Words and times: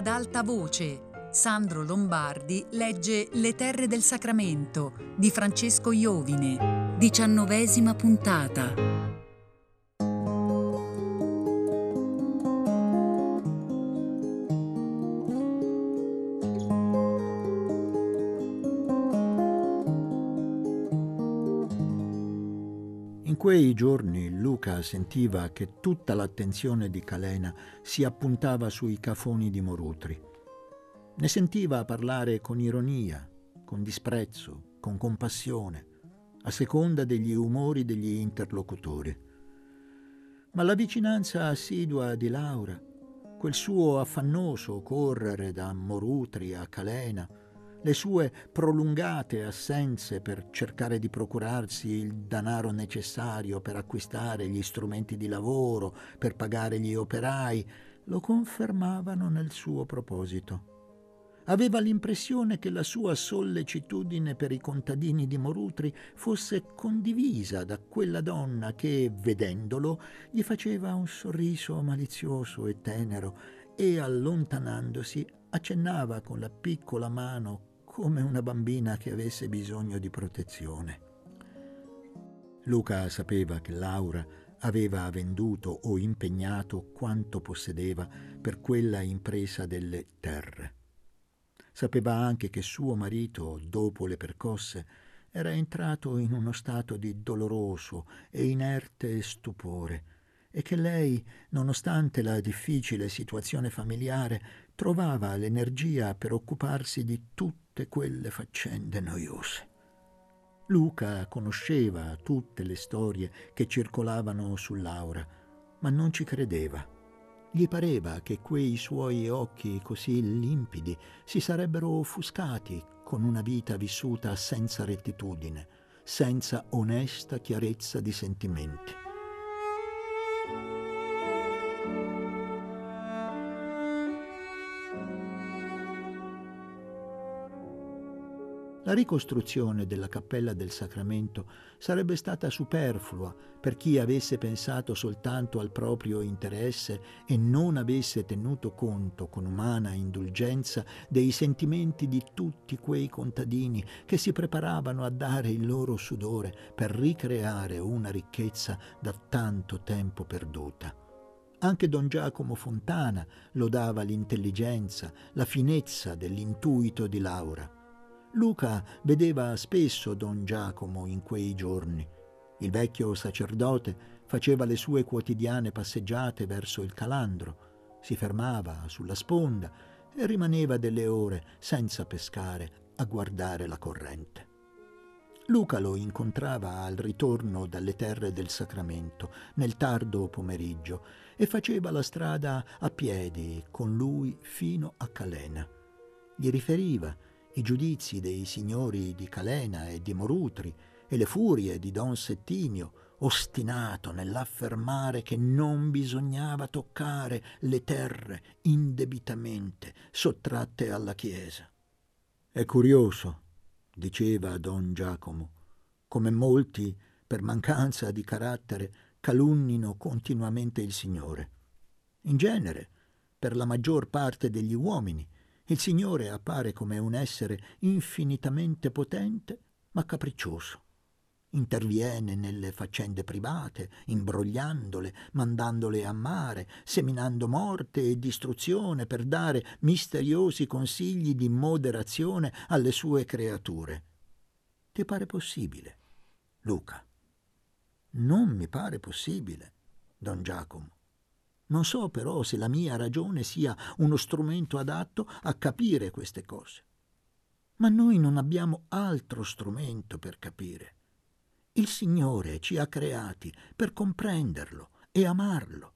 Ad 0.00 0.06
alta 0.06 0.42
voce, 0.42 1.10
Sandro 1.30 1.84
Lombardi 1.84 2.64
legge 2.70 3.28
Le 3.32 3.54
terre 3.54 3.86
del 3.86 4.00
Sacramento 4.00 4.94
di 5.14 5.30
Francesco 5.30 5.92
Iovine, 5.92 6.94
diciannovesima 6.96 7.94
puntata. 7.94 9.09
Quei 23.40 23.72
giorni 23.72 24.28
Luca 24.28 24.82
sentiva 24.82 25.48
che 25.48 25.80
tutta 25.80 26.12
l'attenzione 26.12 26.90
di 26.90 27.00
Calena 27.00 27.54
si 27.80 28.04
appuntava 28.04 28.68
sui 28.68 29.00
cafoni 29.00 29.48
di 29.48 29.62
Morutri. 29.62 30.20
Ne 31.16 31.26
sentiva 31.26 31.86
parlare 31.86 32.42
con 32.42 32.60
ironia, 32.60 33.26
con 33.64 33.82
disprezzo, 33.82 34.76
con 34.78 34.98
compassione, 34.98 35.86
a 36.42 36.50
seconda 36.50 37.04
degli 37.04 37.32
umori 37.32 37.86
degli 37.86 38.10
interlocutori. 38.10 39.18
Ma 40.52 40.62
la 40.62 40.74
vicinanza 40.74 41.46
assidua 41.46 42.16
di 42.16 42.28
Laura, 42.28 42.78
quel 43.38 43.54
suo 43.54 44.00
affannoso 44.00 44.82
correre 44.82 45.52
da 45.52 45.72
Morutri 45.72 46.54
a 46.54 46.66
Calena, 46.66 47.26
le 47.82 47.94
sue 47.94 48.30
prolungate 48.52 49.42
assenze 49.42 50.20
per 50.20 50.48
cercare 50.50 50.98
di 50.98 51.08
procurarsi 51.08 51.88
il 51.88 52.14
denaro 52.14 52.70
necessario 52.72 53.60
per 53.60 53.76
acquistare 53.76 54.48
gli 54.48 54.62
strumenti 54.62 55.16
di 55.16 55.28
lavoro, 55.28 55.96
per 56.18 56.36
pagare 56.36 56.78
gli 56.78 56.94
operai, 56.94 57.66
lo 58.04 58.20
confermavano 58.20 59.30
nel 59.30 59.50
suo 59.50 59.86
proposito. 59.86 60.68
Aveva 61.44 61.80
l'impressione 61.80 62.58
che 62.58 62.68
la 62.68 62.82
sua 62.82 63.14
sollecitudine 63.14 64.34
per 64.34 64.52
i 64.52 64.60
contadini 64.60 65.26
di 65.26 65.38
Morutri 65.38 65.92
fosse 66.14 66.74
condivisa 66.76 67.64
da 67.64 67.78
quella 67.78 68.20
donna 68.20 68.74
che, 68.74 69.10
vedendolo, 69.12 70.02
gli 70.30 70.42
faceva 70.42 70.94
un 70.94 71.08
sorriso 71.08 71.80
malizioso 71.80 72.66
e 72.66 72.82
tenero 72.82 73.38
e, 73.74 73.98
allontanandosi, 73.98 75.26
accennava 75.48 76.20
con 76.20 76.38
la 76.38 76.50
piccola 76.50 77.08
mano 77.08 77.68
come 78.00 78.22
una 78.22 78.40
bambina 78.40 78.96
che 78.96 79.12
avesse 79.12 79.50
bisogno 79.50 79.98
di 79.98 80.08
protezione. 80.08 81.00
Luca 82.62 83.10
sapeva 83.10 83.60
che 83.60 83.72
Laura 83.72 84.26
aveva 84.60 85.10
venduto 85.10 85.68
o 85.82 85.98
impegnato 85.98 86.92
quanto 86.92 87.42
possedeva 87.42 88.08
per 88.40 88.58
quella 88.58 89.02
impresa 89.02 89.66
delle 89.66 90.06
terre. 90.18 90.76
Sapeva 91.72 92.14
anche 92.14 92.48
che 92.48 92.62
suo 92.62 92.96
marito, 92.96 93.60
dopo 93.62 94.06
le 94.06 94.16
percosse, 94.16 94.86
era 95.30 95.52
entrato 95.52 96.16
in 96.16 96.32
uno 96.32 96.52
stato 96.52 96.96
di 96.96 97.22
doloroso 97.22 98.06
e 98.30 98.46
inerte 98.46 99.20
stupore 99.20 100.04
e 100.50 100.62
che 100.62 100.74
lei, 100.74 101.22
nonostante 101.50 102.22
la 102.22 102.40
difficile 102.40 103.10
situazione 103.10 103.68
familiare, 103.68 104.40
trovava 104.74 105.36
l'energia 105.36 106.14
per 106.14 106.32
occuparsi 106.32 107.04
di 107.04 107.26
tutte 107.80 107.88
quelle 107.88 108.30
faccende 108.30 109.00
noiose. 109.00 109.68
Luca 110.66 111.26
conosceva 111.28 112.16
tutte 112.22 112.62
le 112.62 112.76
storie 112.76 113.30
che 113.54 113.66
circolavano 113.66 114.54
su 114.56 114.74
Laura, 114.74 115.26
ma 115.78 115.88
non 115.88 116.12
ci 116.12 116.24
credeva. 116.24 116.86
Gli 117.50 117.66
pareva 117.66 118.20
che 118.20 118.38
quei 118.40 118.76
suoi 118.76 119.28
occhi 119.28 119.80
così 119.82 120.20
limpidi 120.20 120.96
si 121.24 121.40
sarebbero 121.40 121.88
offuscati 121.88 122.82
con 123.02 123.24
una 123.24 123.40
vita 123.40 123.76
vissuta 123.76 124.36
senza 124.36 124.84
rettitudine, 124.84 125.66
senza 126.04 126.66
onesta 126.70 127.38
chiarezza 127.38 128.00
di 128.00 128.12
sentimenti. 128.12 128.92
La 138.90 138.96
ricostruzione 138.96 139.86
della 139.86 140.08
cappella 140.08 140.52
del 140.52 140.72
Sacramento 140.72 141.46
sarebbe 141.78 142.16
stata 142.16 142.50
superflua 142.50 143.32
per 143.60 143.76
chi 143.76 144.00
avesse 144.00 144.36
pensato 144.36 144.94
soltanto 144.94 145.60
al 145.60 145.70
proprio 145.70 146.22
interesse 146.22 147.00
e 147.24 147.36
non 147.36 147.76
avesse 147.76 148.24
tenuto 148.24 148.72
conto 148.72 149.28
con 149.28 149.46
umana 149.46 149.92
indulgenza 149.92 150.84
dei 151.08 151.30
sentimenti 151.30 152.08
di 152.08 152.20
tutti 152.34 152.78
quei 152.78 153.08
contadini 153.08 153.80
che 154.06 154.16
si 154.16 154.32
preparavano 154.32 155.04
a 155.04 155.10
dare 155.10 155.50
il 155.50 155.64
loro 155.64 155.96
sudore 155.96 156.52
per 156.74 156.90
ricreare 156.90 157.78
una 157.78 158.10
ricchezza 158.10 158.76
da 158.98 159.14
tanto 159.28 159.82
tempo 159.84 160.24
perduta. 160.24 160.92
Anche 161.60 161.88
don 161.88 162.08
Giacomo 162.08 162.56
Fontana 162.56 163.24
lodava 163.52 164.02
l'intelligenza, 164.02 165.12
la 165.34 165.44
finezza 165.44 166.16
dell'intuito 166.16 167.06
di 167.06 167.20
Laura. 167.20 167.78
Luca 168.34 168.84
vedeva 169.02 169.56
spesso 169.56 170.14
don 170.14 170.44
Giacomo 170.44 171.06
in 171.06 171.22
quei 171.22 171.54
giorni. 171.54 172.06
Il 172.60 172.70
vecchio 172.70 173.14
sacerdote 173.14 174.22
faceva 174.26 174.64
le 174.64 174.76
sue 174.76 175.02
quotidiane 175.02 175.72
passeggiate 175.72 176.46
verso 176.46 176.82
il 176.82 176.94
calandro, 176.94 177.98
si 178.00 178.14
fermava 178.14 178.84
sulla 178.86 179.16
sponda 179.16 179.72
e 180.14 180.26
rimaneva 180.26 180.76
delle 180.76 181.08
ore 181.08 181.44
senza 181.58 182.04
pescare 182.04 182.92
a 182.96 183.04
guardare 183.04 183.66
la 183.66 183.78
corrente. 183.78 184.48
Luca 185.46 185.80
lo 185.80 185.96
incontrava 185.96 186.82
al 186.82 186.94
ritorno 186.94 187.66
dalle 187.66 187.96
terre 187.96 188.32
del 188.32 188.48
Sacramento, 188.48 189.32
nel 189.54 189.76
tardo 189.76 190.28
pomeriggio, 190.28 191.04
e 191.36 191.46
faceva 191.46 191.90
la 191.90 192.02
strada 192.02 192.64
a 192.78 192.88
piedi 192.90 193.64
con 193.72 193.96
lui 193.96 194.38
fino 194.40 194.94
a 194.98 195.08
Calena. 195.08 195.66
Gli 196.36 196.50
riferiva 196.50 197.16
i 197.54 197.62
giudizi 197.62 198.20
dei 198.20 198.44
signori 198.44 199.14
di 199.14 199.28
Calena 199.28 199.88
e 199.88 200.00
di 200.00 200.14
Morutri 200.14 200.74
e 201.08 201.16
le 201.16 201.26
furie 201.26 201.78
di 201.78 201.90
don 201.90 202.16
Settimio, 202.16 202.92
ostinato 203.18 204.12
nell'affermare 204.12 205.22
che 205.22 205.36
non 205.36 205.90
bisognava 205.90 206.68
toccare 206.68 207.42
le 207.60 207.82
terre 207.84 208.42
indebitamente 208.62 209.94
sottratte 210.10 210.90
alla 210.90 211.14
Chiesa. 211.14 211.68
È 212.50 212.64
curioso, 212.64 213.40
diceva 213.94 214.56
don 214.58 214.94
Giacomo, 214.94 215.50
come 216.08 216.30
molti, 216.30 216.96
per 217.26 217.42
mancanza 217.42 218.10
di 218.10 218.24
carattere, 218.24 218.92
calunnino 219.20 219.96
continuamente 219.96 220.80
il 220.80 220.92
Signore. 220.92 221.50
In 222.22 222.36
genere, 222.36 222.88
per 223.38 223.54
la 223.54 223.64
maggior 223.64 224.08
parte 224.08 224.50
degli 224.50 224.74
uomini, 224.74 225.26
il 225.70 225.78
Signore 225.78 226.30
appare 226.30 226.72
come 226.72 226.98
un 226.98 227.14
essere 227.14 227.76
infinitamente 227.80 228.90
potente 228.90 229.62
ma 229.92 230.04
capriccioso. 230.04 230.82
Interviene 231.50 232.34
nelle 232.36 232.70
faccende 232.70 233.24
private, 233.24 233.90
imbrogliandole, 234.06 235.14
mandandole 235.32 236.04
a 236.04 236.12
mare, 236.12 236.68
seminando 236.84 237.48
morte 237.48 238.02
e 238.02 238.18
distruzione 238.18 239.06
per 239.06 239.24
dare 239.24 239.78
misteriosi 239.80 240.66
consigli 240.66 241.34
di 241.34 241.48
moderazione 241.48 242.52
alle 242.68 242.92
sue 242.92 243.24
creature. 243.24 244.04
Ti 244.92 245.04
pare 245.04 245.26
possibile, 245.26 245.98
Luca? 246.62 247.04
Non 248.12 248.48
mi 248.50 248.68
pare 248.68 248.98
possibile, 248.98 249.74
don 250.18 250.42
Giacomo. 250.42 250.99
Non 251.70 251.84
so 251.84 252.08
però 252.08 252.42
se 252.42 252.56
la 252.56 252.68
mia 252.68 252.96
ragione 252.96 253.42
sia 253.42 253.76
uno 253.98 254.16
strumento 254.16 254.78
adatto 254.78 255.28
a 255.42 255.54
capire 255.54 256.10
queste 256.10 256.44
cose. 256.44 256.84
Ma 257.76 257.88
noi 257.88 258.18
non 258.18 258.36
abbiamo 258.36 258.84
altro 258.88 259.42
strumento 259.42 260.18
per 260.18 260.38
capire. 260.38 260.96
Il 261.72 261.86
Signore 261.86 262.58
ci 262.58 262.76
ha 262.76 262.86
creati 262.86 263.52
per 263.74 263.92
comprenderlo 263.92 264.90
e 265.12 265.24
amarlo. 265.24 265.94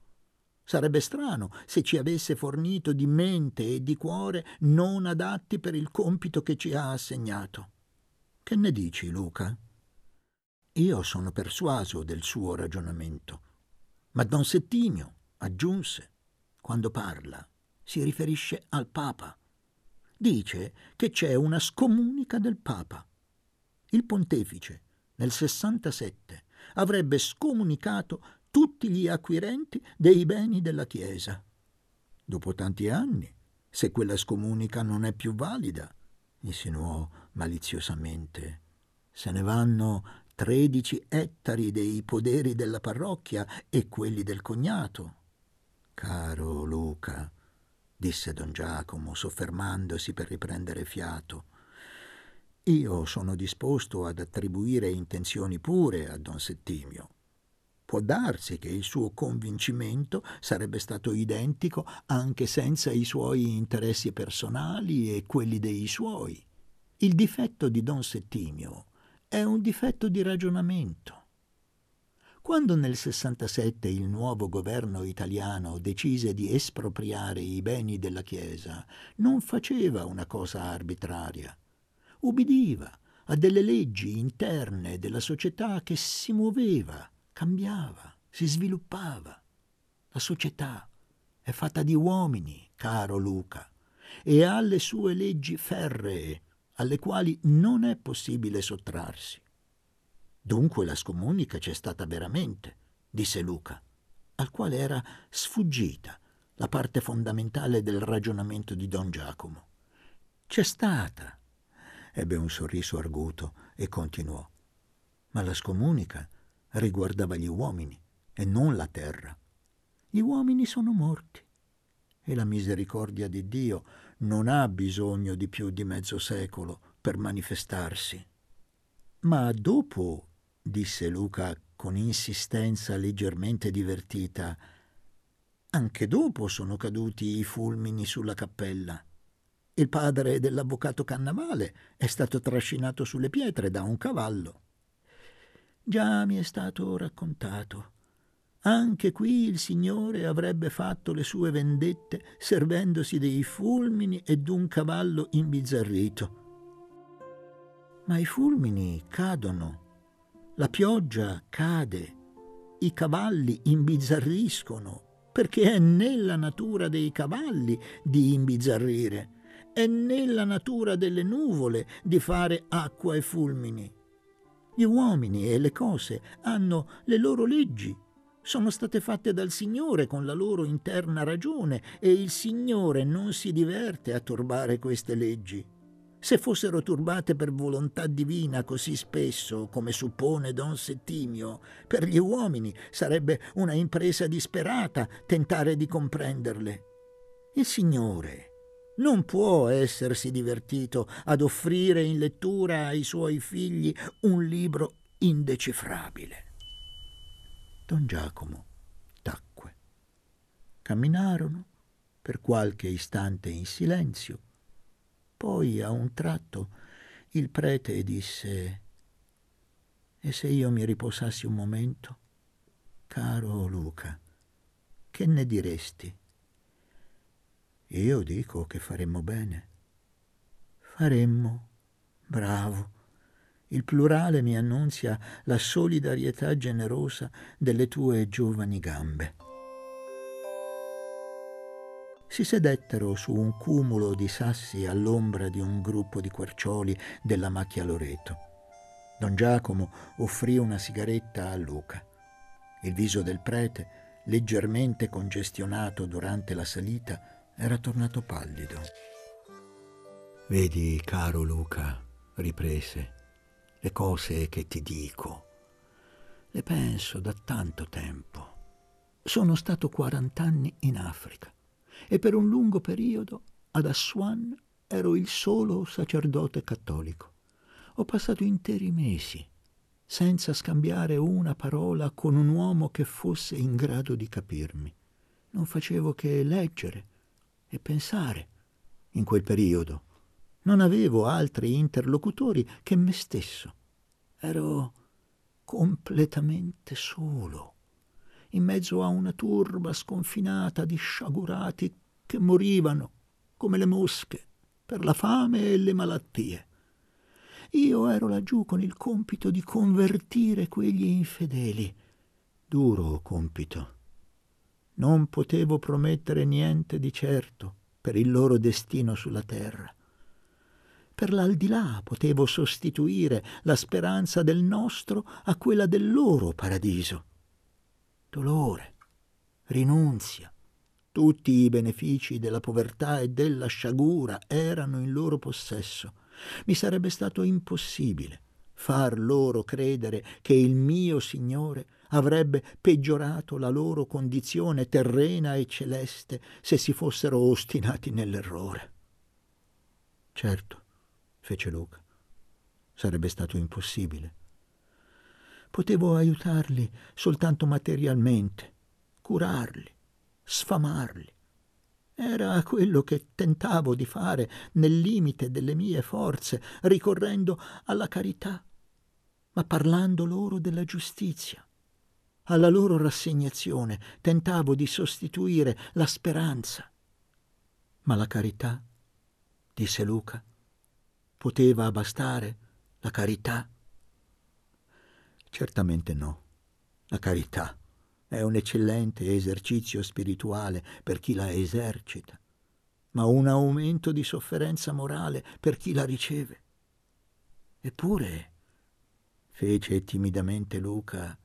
Sarebbe 0.62 1.00
strano 1.00 1.50
se 1.66 1.82
ci 1.82 1.98
avesse 1.98 2.36
fornito 2.36 2.92
di 2.92 3.06
mente 3.06 3.74
e 3.74 3.82
di 3.82 3.96
cuore 3.96 4.46
non 4.60 5.04
adatti 5.04 5.58
per 5.58 5.74
il 5.74 5.90
compito 5.90 6.42
che 6.42 6.56
ci 6.56 6.72
ha 6.72 6.90
assegnato. 6.90 7.70
Che 8.42 8.56
ne 8.56 8.70
dici, 8.70 9.10
Luca? 9.10 9.54
Io 10.72 11.02
sono 11.02 11.32
persuaso 11.32 12.02
del 12.02 12.22
suo 12.22 12.54
ragionamento. 12.54 13.40
Ma 14.12 14.22
Don 14.22 14.44
Settimio 14.44 15.14
aggiunse, 15.38 16.12
quando 16.60 16.90
parla, 16.90 17.46
si 17.82 18.02
riferisce 18.02 18.64
al 18.70 18.86
Papa. 18.86 19.36
Dice 20.16 20.72
che 20.96 21.10
c'è 21.10 21.34
una 21.34 21.58
scomunica 21.58 22.38
del 22.38 22.56
Papa. 22.56 23.06
Il 23.90 24.04
pontefice, 24.04 24.82
nel 25.16 25.30
67, 25.30 26.44
avrebbe 26.74 27.18
scomunicato 27.18 28.22
tutti 28.50 28.88
gli 28.88 29.08
acquirenti 29.08 29.84
dei 29.96 30.24
beni 30.24 30.60
della 30.60 30.86
Chiesa. 30.86 31.42
Dopo 32.24 32.54
tanti 32.54 32.88
anni 32.88 33.32
se 33.68 33.90
quella 33.90 34.16
scomunica 34.16 34.82
non 34.82 35.04
è 35.04 35.12
più 35.12 35.34
valida, 35.34 35.92
insinuò 36.40 37.08
maliziosamente. 37.32 38.60
Se 39.10 39.32
ne 39.32 39.42
vanno 39.42 40.22
tredici 40.34 41.04
ettari 41.08 41.72
dei 41.72 42.02
poderi 42.02 42.54
della 42.54 42.80
parrocchia 42.80 43.46
e 43.68 43.88
quelli 43.88 44.22
del 44.22 44.42
cognato. 44.42 45.22
Caro 45.94 46.64
Luca, 46.64 47.30
disse 47.96 48.32
don 48.32 48.52
Giacomo, 48.52 49.14
soffermandosi 49.14 50.12
per 50.12 50.28
riprendere 50.28 50.84
fiato, 50.84 51.44
io 52.64 53.04
sono 53.04 53.36
disposto 53.36 54.04
ad 54.04 54.18
attribuire 54.18 54.90
intenzioni 54.90 55.60
pure 55.60 56.08
a 56.10 56.18
don 56.18 56.40
Settimio. 56.40 57.10
Può 57.84 58.00
darsi 58.00 58.58
che 58.58 58.68
il 58.68 58.82
suo 58.82 59.10
convincimento 59.10 60.24
sarebbe 60.40 60.78
stato 60.78 61.12
identico 61.12 61.86
anche 62.06 62.46
senza 62.46 62.90
i 62.90 63.04
suoi 63.04 63.56
interessi 63.56 64.12
personali 64.12 65.14
e 65.14 65.24
quelli 65.26 65.60
dei 65.60 65.86
suoi. 65.86 66.44
Il 66.98 67.14
difetto 67.14 67.68
di 67.68 67.82
don 67.82 68.02
Settimio 68.02 68.86
è 69.28 69.42
un 69.42 69.60
difetto 69.60 70.08
di 70.08 70.22
ragionamento. 70.22 71.23
Quando 72.44 72.76
nel 72.76 72.94
67 72.94 73.88
il 73.88 74.02
nuovo 74.02 74.50
governo 74.50 75.02
italiano 75.02 75.78
decise 75.78 76.34
di 76.34 76.52
espropriare 76.52 77.40
i 77.40 77.62
beni 77.62 77.98
della 77.98 78.20
Chiesa, 78.20 78.84
non 79.16 79.40
faceva 79.40 80.04
una 80.04 80.26
cosa 80.26 80.64
arbitraria. 80.64 81.56
Ubbidiva 82.20 82.98
a 83.24 83.34
delle 83.34 83.62
leggi 83.62 84.18
interne 84.18 84.98
della 84.98 85.20
società 85.20 85.80
che 85.82 85.96
si 85.96 86.34
muoveva, 86.34 87.10
cambiava, 87.32 88.14
si 88.28 88.46
sviluppava. 88.46 89.42
La 90.10 90.20
società 90.20 90.86
è 91.40 91.50
fatta 91.50 91.82
di 91.82 91.94
uomini, 91.94 92.72
caro 92.74 93.16
Luca, 93.16 93.66
e 94.22 94.44
ha 94.44 94.60
le 94.60 94.80
sue 94.80 95.14
leggi 95.14 95.56
ferree, 95.56 96.42
alle 96.72 96.98
quali 96.98 97.38
non 97.44 97.84
è 97.84 97.96
possibile 97.96 98.60
sottrarsi. 98.60 99.40
Dunque 100.46 100.84
la 100.84 100.94
scomunica 100.94 101.56
c'è 101.56 101.72
stata 101.72 102.04
veramente, 102.04 102.76
disse 103.08 103.40
Luca, 103.40 103.82
al 104.34 104.50
quale 104.50 104.76
era 104.76 105.02
sfuggita 105.30 106.20
la 106.56 106.68
parte 106.68 107.00
fondamentale 107.00 107.82
del 107.82 107.98
ragionamento 107.98 108.74
di 108.74 108.86
don 108.86 109.10
Giacomo. 109.10 109.68
C'è 110.46 110.62
stata. 110.62 111.38
Ebbe 112.12 112.36
un 112.36 112.50
sorriso 112.50 112.98
arguto 112.98 113.54
e 113.74 113.88
continuò. 113.88 114.46
Ma 115.30 115.40
la 115.40 115.54
scomunica 115.54 116.28
riguardava 116.72 117.36
gli 117.36 117.48
uomini 117.48 117.98
e 118.34 118.44
non 118.44 118.76
la 118.76 118.86
terra. 118.86 119.34
Gli 120.10 120.20
uomini 120.20 120.66
sono 120.66 120.92
morti 120.92 121.42
e 122.22 122.34
la 122.34 122.44
misericordia 122.44 123.28
di 123.28 123.48
Dio 123.48 123.84
non 124.18 124.48
ha 124.48 124.68
bisogno 124.68 125.36
di 125.36 125.48
più 125.48 125.70
di 125.70 125.84
mezzo 125.84 126.18
secolo 126.18 126.96
per 127.00 127.16
manifestarsi. 127.16 128.22
Ma 129.20 129.50
dopo, 129.52 130.28
disse 130.66 131.08
Luca 131.08 131.54
con 131.76 131.96
insistenza 131.96 132.96
leggermente 132.96 133.70
divertita, 133.70 134.56
anche 135.70 136.06
dopo 136.06 136.48
sono 136.48 136.76
caduti 136.76 137.38
i 137.38 137.44
fulmini 137.44 138.06
sulla 138.06 138.34
cappella. 138.34 139.04
Il 139.74 139.88
padre 139.88 140.40
dell'avvocato 140.40 141.04
Cannavale 141.04 141.74
è 141.96 142.06
stato 142.06 142.40
trascinato 142.40 143.04
sulle 143.04 143.28
pietre 143.28 143.70
da 143.70 143.82
un 143.82 143.98
cavallo. 143.98 144.62
Già 145.82 146.24
mi 146.24 146.36
è 146.36 146.42
stato 146.42 146.96
raccontato 146.96 147.92
anche 148.66 149.12
qui 149.12 149.46
il 149.46 149.58
Signore 149.58 150.24
avrebbe 150.24 150.70
fatto 150.70 151.12
le 151.12 151.22
sue 151.22 151.50
vendette 151.50 152.24
servendosi 152.38 153.18
dei 153.18 153.42
fulmini 153.42 154.22
e 154.24 154.38
d'un 154.38 154.68
cavallo 154.68 155.28
imbizzarrito. 155.32 156.42
Ma 158.06 158.16
i 158.16 158.24
fulmini 158.24 159.04
cadono, 159.06 159.83
la 160.56 160.68
pioggia 160.68 161.42
cade, 161.48 162.16
i 162.78 162.92
cavalli 162.92 163.60
imbizzarriscono, 163.64 165.30
perché 165.32 165.72
è 165.72 165.78
nella 165.80 166.36
natura 166.36 166.86
dei 166.88 167.10
cavalli 167.10 167.76
di 168.04 168.34
imbizzarrire, 168.34 169.30
è 169.72 169.86
nella 169.86 170.44
natura 170.44 170.94
delle 170.94 171.24
nuvole 171.24 171.88
di 172.04 172.20
fare 172.20 172.66
acqua 172.68 173.16
e 173.16 173.20
fulmini. 173.20 173.92
Gli 174.76 174.84
uomini 174.84 175.50
e 175.50 175.58
le 175.58 175.72
cose 175.72 176.20
hanno 176.42 176.88
le 177.06 177.18
loro 177.18 177.46
leggi 177.46 177.96
sono 178.46 178.68
state 178.68 179.00
fatte 179.00 179.32
dal 179.32 179.50
Signore 179.50 180.06
con 180.06 180.26
la 180.26 180.34
loro 180.34 180.64
interna 180.64 181.24
ragione 181.24 181.82
e 181.98 182.12
il 182.12 182.28
Signore 182.28 183.02
non 183.02 183.32
si 183.32 183.52
diverte 183.52 184.12
a 184.12 184.20
turbare 184.20 184.78
queste 184.78 185.14
leggi. 185.14 185.64
Se 186.24 186.38
fossero 186.38 186.82
turbate 186.82 187.34
per 187.34 187.52
volontà 187.52 188.06
divina 188.06 188.64
così 188.64 188.96
spesso, 188.96 189.66
come 189.66 189.92
suppone 189.92 190.54
Don 190.54 190.74
Settimio, 190.78 191.60
per 191.86 192.04
gli 192.04 192.16
uomini 192.16 192.74
sarebbe 192.90 193.38
una 193.56 193.74
impresa 193.74 194.26
disperata 194.26 195.06
tentare 195.26 195.76
di 195.76 195.86
comprenderle. 195.86 196.84
Il 197.56 197.66
Signore 197.66 198.94
non 198.96 199.26
può 199.26 199.68
essersi 199.68 200.30
divertito 200.30 201.06
ad 201.24 201.42
offrire 201.42 202.02
in 202.02 202.16
lettura 202.16 202.86
ai 202.86 203.02
suoi 203.02 203.38
figli 203.38 203.94
un 204.22 204.46
libro 204.46 204.94
indecifrabile. 205.18 206.54
Don 207.86 208.06
Giacomo 208.06 208.64
tacque. 209.20 209.76
Camminarono 210.80 211.66
per 212.22 212.40
qualche 212.40 212.88
istante 212.88 213.50
in 213.50 213.66
silenzio. 213.66 214.38
Poi 215.36 215.80
a 215.80 215.90
un 215.90 216.12
tratto 216.14 216.70
il 217.30 217.50
prete 217.50 218.02
disse 218.02 218.82
E 220.20 220.32
se 220.32 220.48
io 220.48 220.70
mi 220.70 220.84
riposassi 220.84 221.46
un 221.46 221.54
momento? 221.54 222.18
Caro 223.06 223.66
Luca, 223.66 224.18
che 225.10 225.26
ne 225.26 225.44
diresti? 225.46 226.16
Io 227.88 228.22
dico 228.22 228.66
che 228.66 228.78
faremmo 228.78 229.22
bene. 229.22 229.68
Faremmo, 230.80 231.68
bravo, 232.26 232.90
il 233.68 233.84
plurale 233.84 234.42
mi 234.42 234.56
annunzia 234.56 235.18
la 235.44 235.58
solidarietà 235.58 236.56
generosa 236.56 237.30
delle 237.58 237.88
tue 237.88 238.28
giovani 238.28 238.78
gambe. 238.78 239.43
Si 242.34 242.42
sedettero 242.42 243.14
su 243.14 243.32
un 243.32 243.56
cumulo 243.56 244.12
di 244.12 244.26
sassi 244.26 244.86
all'ombra 244.86 245.48
di 245.48 245.60
un 245.60 245.80
gruppo 245.80 246.20
di 246.20 246.28
quercioli 246.30 246.98
della 247.22 247.48
macchia 247.48 247.84
Loreto. 247.84 248.38
Don 249.20 249.36
Giacomo 249.36 249.92
offrì 250.16 250.58
una 250.58 250.76
sigaretta 250.76 251.50
a 251.50 251.54
Luca. 251.54 252.04
Il 252.82 252.92
viso 252.92 253.22
del 253.22 253.38
prete, 253.40 254.22
leggermente 254.24 255.08
congestionato 255.08 256.06
durante 256.06 256.54
la 256.54 256.64
salita, 256.64 257.52
era 257.54 257.78
tornato 257.78 258.20
pallido. 258.20 258.80
Vedi, 260.48 261.00
caro 261.04 261.44
Luca, 261.44 262.04
riprese, 262.34 263.12
le 263.78 263.92
cose 263.92 264.48
che 264.48 264.66
ti 264.66 264.82
dico. 264.82 265.44
Le 266.50 266.64
penso 266.64 267.20
da 267.20 267.32
tanto 267.32 267.88
tempo. 267.88 269.20
Sono 269.22 269.54
stato 269.54 269.88
40 269.88 270.42
anni 270.42 270.74
in 270.80 270.96
Africa 270.96 271.53
e 272.08 272.18
per 272.18 272.34
un 272.34 272.48
lungo 272.48 272.80
periodo 272.80 273.42
ad 273.72 273.86
Aswan 273.86 274.56
ero 274.86 275.16
il 275.16 275.28
solo 275.28 275.84
sacerdote 275.84 276.62
cattolico. 276.64 277.32
Ho 277.96 278.04
passato 278.04 278.44
interi 278.44 278.90
mesi 278.90 279.44
senza 280.06 280.52
scambiare 280.52 281.16
una 281.16 281.54
parola 281.54 282.10
con 282.10 282.36
un 282.36 282.48
uomo 282.48 282.90
che 282.90 283.04
fosse 283.04 283.56
in 283.56 283.74
grado 283.74 284.14
di 284.14 284.28
capirmi. 284.28 284.94
Non 285.50 285.66
facevo 285.66 286.14
che 286.14 286.42
leggere 286.42 287.06
e 287.68 287.78
pensare 287.78 288.48
in 289.12 289.24
quel 289.24 289.42
periodo 289.42 290.02
non 290.64 290.80
avevo 290.80 291.26
altri 291.26 291.76
interlocutori 291.76 292.66
che 292.82 292.96
me 292.96 293.12
stesso. 293.12 293.74
Ero 294.38 294.92
completamente 295.64 296.94
solo, 296.94 297.73
in 298.54 298.64
mezzo 298.64 299.02
a 299.02 299.06
una 299.06 299.32
turba 299.32 299.92
sconfinata 299.92 300.84
di 300.84 300.96
sciagurati 300.96 301.94
che 302.26 302.38
morivano 302.38 303.10
come 303.56 303.78
le 303.78 303.86
mosche 303.86 304.46
per 304.84 305.04
la 305.04 305.12
fame 305.12 305.72
e 305.72 305.76
le 305.76 305.92
malattie. 305.92 306.66
Io 307.70 308.08
ero 308.08 308.28
laggiù 308.28 308.64
con 308.64 308.80
il 308.80 308.96
compito 308.96 309.50
di 309.50 309.62
convertire 309.62 310.68
quegli 310.68 311.04
infedeli. 311.04 311.94
Duro 312.66 313.20
compito. 313.22 313.92
Non 314.94 315.26
potevo 315.26 315.78
promettere 315.78 316.44
niente 316.44 316.98
di 316.98 317.12
certo 317.12 317.74
per 318.00 318.16
il 318.16 318.30
loro 318.30 318.58
destino 318.58 319.14
sulla 319.14 319.42
terra 319.42 319.92
per 321.14 321.32
l'aldilà 321.32 322.00
potevo 322.02 322.44
sostituire 322.44 323.42
la 323.62 323.76
speranza 323.76 324.42
del 324.42 324.62
nostro 324.62 325.24
a 325.44 325.54
quella 325.56 325.86
del 325.86 326.10
loro 326.10 326.52
paradiso. 326.52 327.24
Dolore, 328.34 328.94
rinunzia, 329.66 330.52
Tutti 331.12 331.52
i 331.52 331.68
benefici 331.68 332.40
della 332.40 332.58
povertà 332.58 333.20
e 333.20 333.28
della 333.28 333.66
sciagura 333.66 334.40
erano 334.48 334.98
in 334.98 335.12
loro 335.12 335.38
possesso. 335.38 336.14
Mi 336.66 336.74
sarebbe 336.74 337.10
stato 337.10 337.44
impossibile 337.44 338.40
far 338.72 339.20
loro 339.20 339.62
credere 339.62 340.24
che 340.42 340.52
il 340.52 340.74
mio 340.74 341.20
Signore 341.20 341.86
avrebbe 342.08 342.64
peggiorato 342.80 343.56
la 343.56 343.68
loro 343.68 344.04
condizione 344.04 344.88
terrena 344.88 345.54
e 345.54 345.66
celeste 345.66 346.40
se 346.60 346.76
si 346.76 346.92
fossero 346.92 347.38
ostinati 347.38 348.10
nell'errore. 348.10 348.92
Certo, 350.32 350.82
fece 351.38 351.70
Luca, 351.70 352.02
sarebbe 352.94 353.28
stato 353.28 353.56
impossibile. 353.56 354.34
Potevo 355.74 356.14
aiutarli 356.14 356.88
soltanto 357.14 357.66
materialmente, 357.66 358.74
curarli, 359.20 359.92
sfamarli. 360.44 361.28
Era 362.14 362.62
quello 362.62 363.02
che 363.02 363.30
tentavo 363.34 363.96
di 363.96 364.04
fare 364.04 364.48
nel 364.74 365.00
limite 365.00 365.50
delle 365.50 365.74
mie 365.74 366.00
forze, 366.00 366.62
ricorrendo 366.82 367.60
alla 367.86 368.06
carità, 368.06 368.64
ma 369.54 369.64
parlando 369.64 370.24
loro 370.24 370.60
della 370.60 370.84
giustizia. 370.84 371.66
Alla 372.44 372.68
loro 372.68 372.96
rassegnazione 372.96 373.98
tentavo 374.20 374.76
di 374.76 374.86
sostituire 374.86 375.76
la 375.94 376.06
speranza. 376.06 376.88
Ma 378.02 378.14
la 378.14 378.28
carità, 378.28 378.80
disse 379.74 380.04
Luca, 380.04 380.40
poteva 381.36 381.90
bastare 381.90 382.58
la 383.00 383.10
carità? 383.10 383.68
Certamente 385.54 386.14
no. 386.14 386.40
La 387.06 387.20
carità 387.20 387.78
è 388.26 388.42
un 388.42 388.56
eccellente 388.56 389.32
esercizio 389.36 390.02
spirituale 390.02 390.82
per 391.04 391.20
chi 391.20 391.32
la 391.32 391.48
esercita, 391.52 392.36
ma 393.12 393.24
un 393.26 393.46
aumento 393.46 394.10
di 394.10 394.24
sofferenza 394.24 394.90
morale 394.90 395.44
per 395.60 395.76
chi 395.76 395.92
la 395.92 396.04
riceve. 396.04 396.60
Eppure, 397.80 398.50
fece 399.52 400.02
timidamente 400.02 400.80
Luca, 400.80 401.38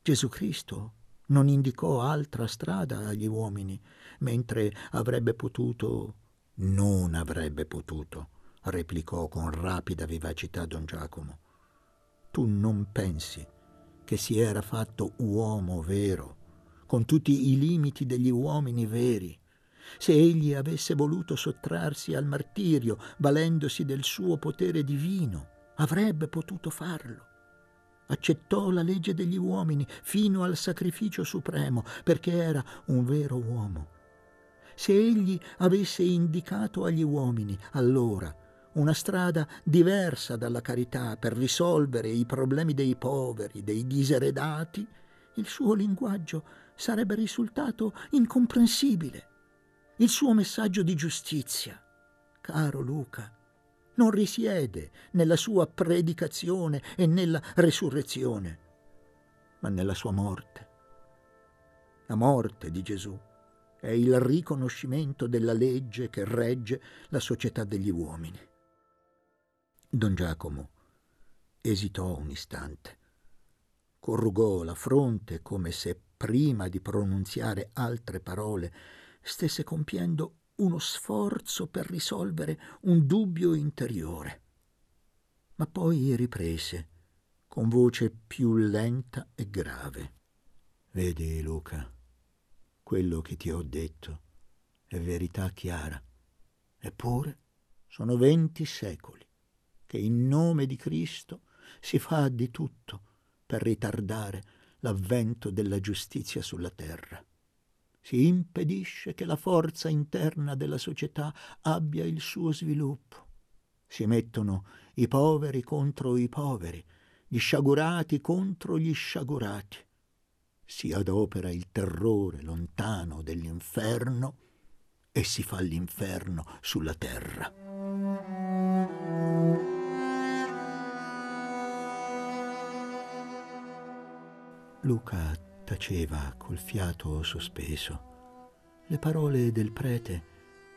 Gesù 0.00 0.28
Cristo 0.28 0.92
non 1.26 1.48
indicò 1.48 2.00
altra 2.00 2.46
strada 2.46 3.08
agli 3.08 3.26
uomini, 3.26 3.76
mentre 4.20 4.72
avrebbe 4.92 5.34
potuto, 5.34 6.14
non 6.58 7.14
avrebbe 7.14 7.66
potuto, 7.66 8.28
replicò 8.62 9.26
con 9.26 9.50
rapida 9.50 10.06
vivacità 10.06 10.64
don 10.64 10.84
Giacomo. 10.84 11.38
Tu 12.34 12.46
non 12.46 12.88
pensi 12.90 13.46
che 14.02 14.16
si 14.16 14.40
era 14.40 14.60
fatto 14.60 15.12
uomo 15.18 15.82
vero, 15.82 16.36
con 16.84 17.04
tutti 17.04 17.52
i 17.52 17.56
limiti 17.56 18.06
degli 18.06 18.28
uomini 18.28 18.86
veri. 18.86 19.38
Se 19.98 20.10
egli 20.10 20.52
avesse 20.52 20.96
voluto 20.96 21.36
sottrarsi 21.36 22.12
al 22.12 22.24
martirio, 22.24 22.98
valendosi 23.18 23.84
del 23.84 24.02
suo 24.02 24.36
potere 24.36 24.82
divino, 24.82 25.46
avrebbe 25.76 26.26
potuto 26.26 26.70
farlo. 26.70 27.24
Accettò 28.08 28.68
la 28.70 28.82
legge 28.82 29.14
degli 29.14 29.36
uomini 29.36 29.86
fino 30.02 30.42
al 30.42 30.56
sacrificio 30.56 31.22
supremo, 31.22 31.84
perché 32.02 32.32
era 32.32 32.64
un 32.86 33.04
vero 33.04 33.36
uomo. 33.36 33.86
Se 34.74 34.92
egli 34.92 35.38
avesse 35.58 36.02
indicato 36.02 36.82
agli 36.82 37.02
uomini, 37.02 37.56
allora, 37.74 38.36
una 38.74 38.92
strada 38.92 39.46
diversa 39.62 40.36
dalla 40.36 40.60
carità 40.60 41.16
per 41.16 41.34
risolvere 41.34 42.08
i 42.08 42.24
problemi 42.24 42.74
dei 42.74 42.96
poveri, 42.96 43.62
dei 43.62 43.86
diseredati, 43.86 44.86
il 45.34 45.46
suo 45.46 45.74
linguaggio 45.74 46.44
sarebbe 46.74 47.14
risultato 47.14 47.92
incomprensibile. 48.10 49.28
Il 49.98 50.08
suo 50.08 50.32
messaggio 50.32 50.82
di 50.82 50.94
giustizia, 50.94 51.80
caro 52.40 52.80
Luca, 52.80 53.32
non 53.96 54.10
risiede 54.10 54.90
nella 55.12 55.36
sua 55.36 55.66
predicazione 55.68 56.82
e 56.96 57.06
nella 57.06 57.40
resurrezione, 57.54 58.58
ma 59.60 59.68
nella 59.68 59.94
sua 59.94 60.10
morte. 60.10 60.68
La 62.06 62.16
morte 62.16 62.70
di 62.70 62.82
Gesù 62.82 63.16
è 63.78 63.90
il 63.90 64.18
riconoscimento 64.18 65.28
della 65.28 65.52
legge 65.52 66.10
che 66.10 66.24
regge 66.24 66.80
la 67.10 67.20
società 67.20 67.64
degli 67.64 67.90
uomini. 67.90 68.38
Don 69.94 70.16
Giacomo 70.16 70.70
esitò 71.60 72.18
un 72.18 72.28
istante, 72.28 72.98
corrugò 74.00 74.64
la 74.64 74.74
fronte 74.74 75.40
come 75.40 75.70
se 75.70 75.96
prima 76.16 76.66
di 76.66 76.80
pronunziare 76.80 77.70
altre 77.74 78.18
parole 78.18 78.74
stesse 79.22 79.62
compiendo 79.62 80.38
uno 80.56 80.80
sforzo 80.80 81.68
per 81.68 81.86
risolvere 81.86 82.60
un 82.80 83.06
dubbio 83.06 83.54
interiore. 83.54 84.42
Ma 85.54 85.66
poi 85.68 86.16
riprese 86.16 86.88
con 87.46 87.68
voce 87.68 88.10
più 88.10 88.56
lenta 88.56 89.28
e 89.36 89.48
grave. 89.48 90.14
Vedi, 90.90 91.40
Luca, 91.40 91.88
quello 92.82 93.20
che 93.20 93.36
ti 93.36 93.48
ho 93.48 93.62
detto 93.62 94.22
è 94.86 94.98
verità 94.98 95.50
chiara. 95.50 96.02
Eppure 96.78 97.38
sono 97.86 98.16
venti 98.16 98.64
secoli 98.64 99.24
che 99.94 100.00
in 100.00 100.26
nome 100.26 100.66
di 100.66 100.74
Cristo 100.74 101.42
si 101.80 102.00
fa 102.00 102.28
di 102.28 102.50
tutto 102.50 103.02
per 103.46 103.62
ritardare 103.62 104.42
l'avvento 104.80 105.52
della 105.52 105.78
giustizia 105.78 106.42
sulla 106.42 106.70
terra. 106.70 107.24
Si 108.00 108.26
impedisce 108.26 109.14
che 109.14 109.24
la 109.24 109.36
forza 109.36 109.88
interna 109.88 110.56
della 110.56 110.78
società 110.78 111.32
abbia 111.60 112.04
il 112.04 112.20
suo 112.20 112.52
sviluppo. 112.52 113.28
Si 113.86 114.04
mettono 114.06 114.66
i 114.94 115.06
poveri 115.06 115.62
contro 115.62 116.16
i 116.16 116.28
poveri, 116.28 116.84
gli 117.28 117.38
sciagurati 117.38 118.20
contro 118.20 118.80
gli 118.80 118.92
sciagurati. 118.92 119.76
Si 120.64 120.90
adopera 120.90 121.52
il 121.52 121.70
terrore 121.70 122.42
lontano 122.42 123.22
dell'inferno 123.22 124.38
e 125.12 125.22
si 125.22 125.44
fa 125.44 125.60
l'inferno 125.60 126.58
sulla 126.60 126.94
terra. 126.94 128.53
Luca 134.84 135.34
taceva 135.64 136.34
col 136.36 136.58
fiato 136.58 137.22
sospeso. 137.22 138.82
Le 138.86 138.98
parole 138.98 139.50
del 139.50 139.72
prete 139.72 140.32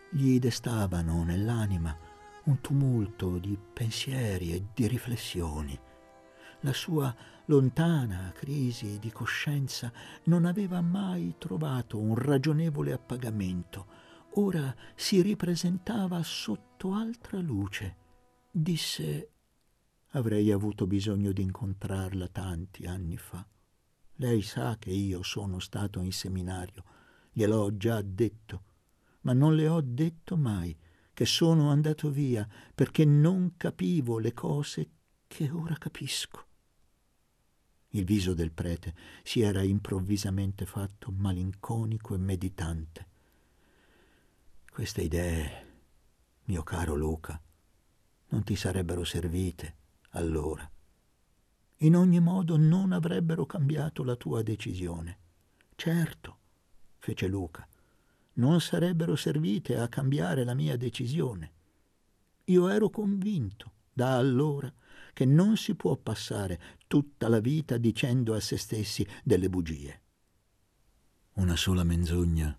gli 0.09 0.39
destavano 0.39 1.25
nell'anima 1.25 1.93
un 2.45 2.61
tumulto 2.61 3.37
di 3.37 3.59
pensieri 3.73 4.53
e 4.53 4.67
di 4.73 4.87
riflessioni. 4.87 5.77
La 6.61 6.71
sua 6.71 7.13
lontana 7.47 8.31
crisi 8.33 8.97
di 8.97 9.11
coscienza 9.11 9.91
non 10.23 10.45
aveva 10.45 10.79
mai 10.79 11.35
trovato 11.37 11.99
un 11.99 12.15
ragionevole 12.15 12.93
appagamento. 12.93 13.87
Ora 14.35 14.73
si 14.95 15.21
ripresentava 15.21 16.23
sotto 16.23 16.93
altra 16.93 17.39
luce. 17.39 17.97
Disse 18.49 19.31
avrei 20.11 20.49
avuto 20.49 20.87
bisogno 20.87 21.33
di 21.33 21.41
incontrarla 21.41 22.29
tanti 22.29 22.85
anni 22.85 23.17
fa. 23.17 23.45
Lei 24.19 24.41
sa 24.41 24.77
che 24.79 24.89
io 24.89 25.21
sono 25.21 25.59
stato 25.59 26.01
in 26.01 26.11
seminario, 26.11 26.83
gliel'ho 27.31 27.77
già 27.77 28.01
detto, 28.01 28.63
ma 29.21 29.33
non 29.33 29.55
le 29.55 29.67
ho 29.67 29.79
detto 29.81 30.35
mai 30.35 30.75
che 31.13 31.25
sono 31.25 31.69
andato 31.69 32.09
via 32.09 32.47
perché 32.73 33.05
non 33.05 33.53
capivo 33.57 34.17
le 34.17 34.33
cose 34.33 34.89
che 35.27 35.51
ora 35.51 35.75
capisco. 35.75 36.45
Il 37.89 38.05
viso 38.05 38.33
del 38.33 38.51
prete 38.51 38.95
si 39.23 39.41
era 39.41 39.61
improvvisamente 39.61 40.65
fatto 40.65 41.11
malinconico 41.11 42.15
e 42.15 42.17
meditante. 42.17 43.07
Queste 44.71 45.01
idee, 45.01 45.79
mio 46.45 46.63
caro 46.63 46.95
Luca, 46.95 47.39
non 48.29 48.43
ti 48.43 48.55
sarebbero 48.55 49.03
servite 49.03 49.75
allora 50.11 50.69
in 51.81 51.95
ogni 51.95 52.19
modo 52.19 52.57
non 52.57 52.91
avrebbero 52.91 53.45
cambiato 53.45 54.03
la 54.03 54.15
tua 54.15 54.41
decisione. 54.41 55.17
Certo, 55.75 56.37
fece 56.97 57.27
Luca, 57.27 57.67
non 58.33 58.59
sarebbero 58.61 59.15
servite 59.15 59.77
a 59.77 59.87
cambiare 59.87 60.43
la 60.43 60.55
mia 60.55 60.75
decisione. 60.75 61.51
Io 62.45 62.67
ero 62.69 62.89
convinto 62.89 63.73
da 63.93 64.17
allora 64.17 64.73
che 65.13 65.25
non 65.25 65.57
si 65.57 65.75
può 65.75 65.95
passare 65.97 66.59
tutta 66.87 67.27
la 67.27 67.39
vita 67.39 67.77
dicendo 67.77 68.33
a 68.33 68.39
se 68.39 68.57
stessi 68.57 69.05
delle 69.23 69.49
bugie. 69.49 70.01
Una 71.33 71.55
sola 71.55 71.83
menzogna, 71.83 72.57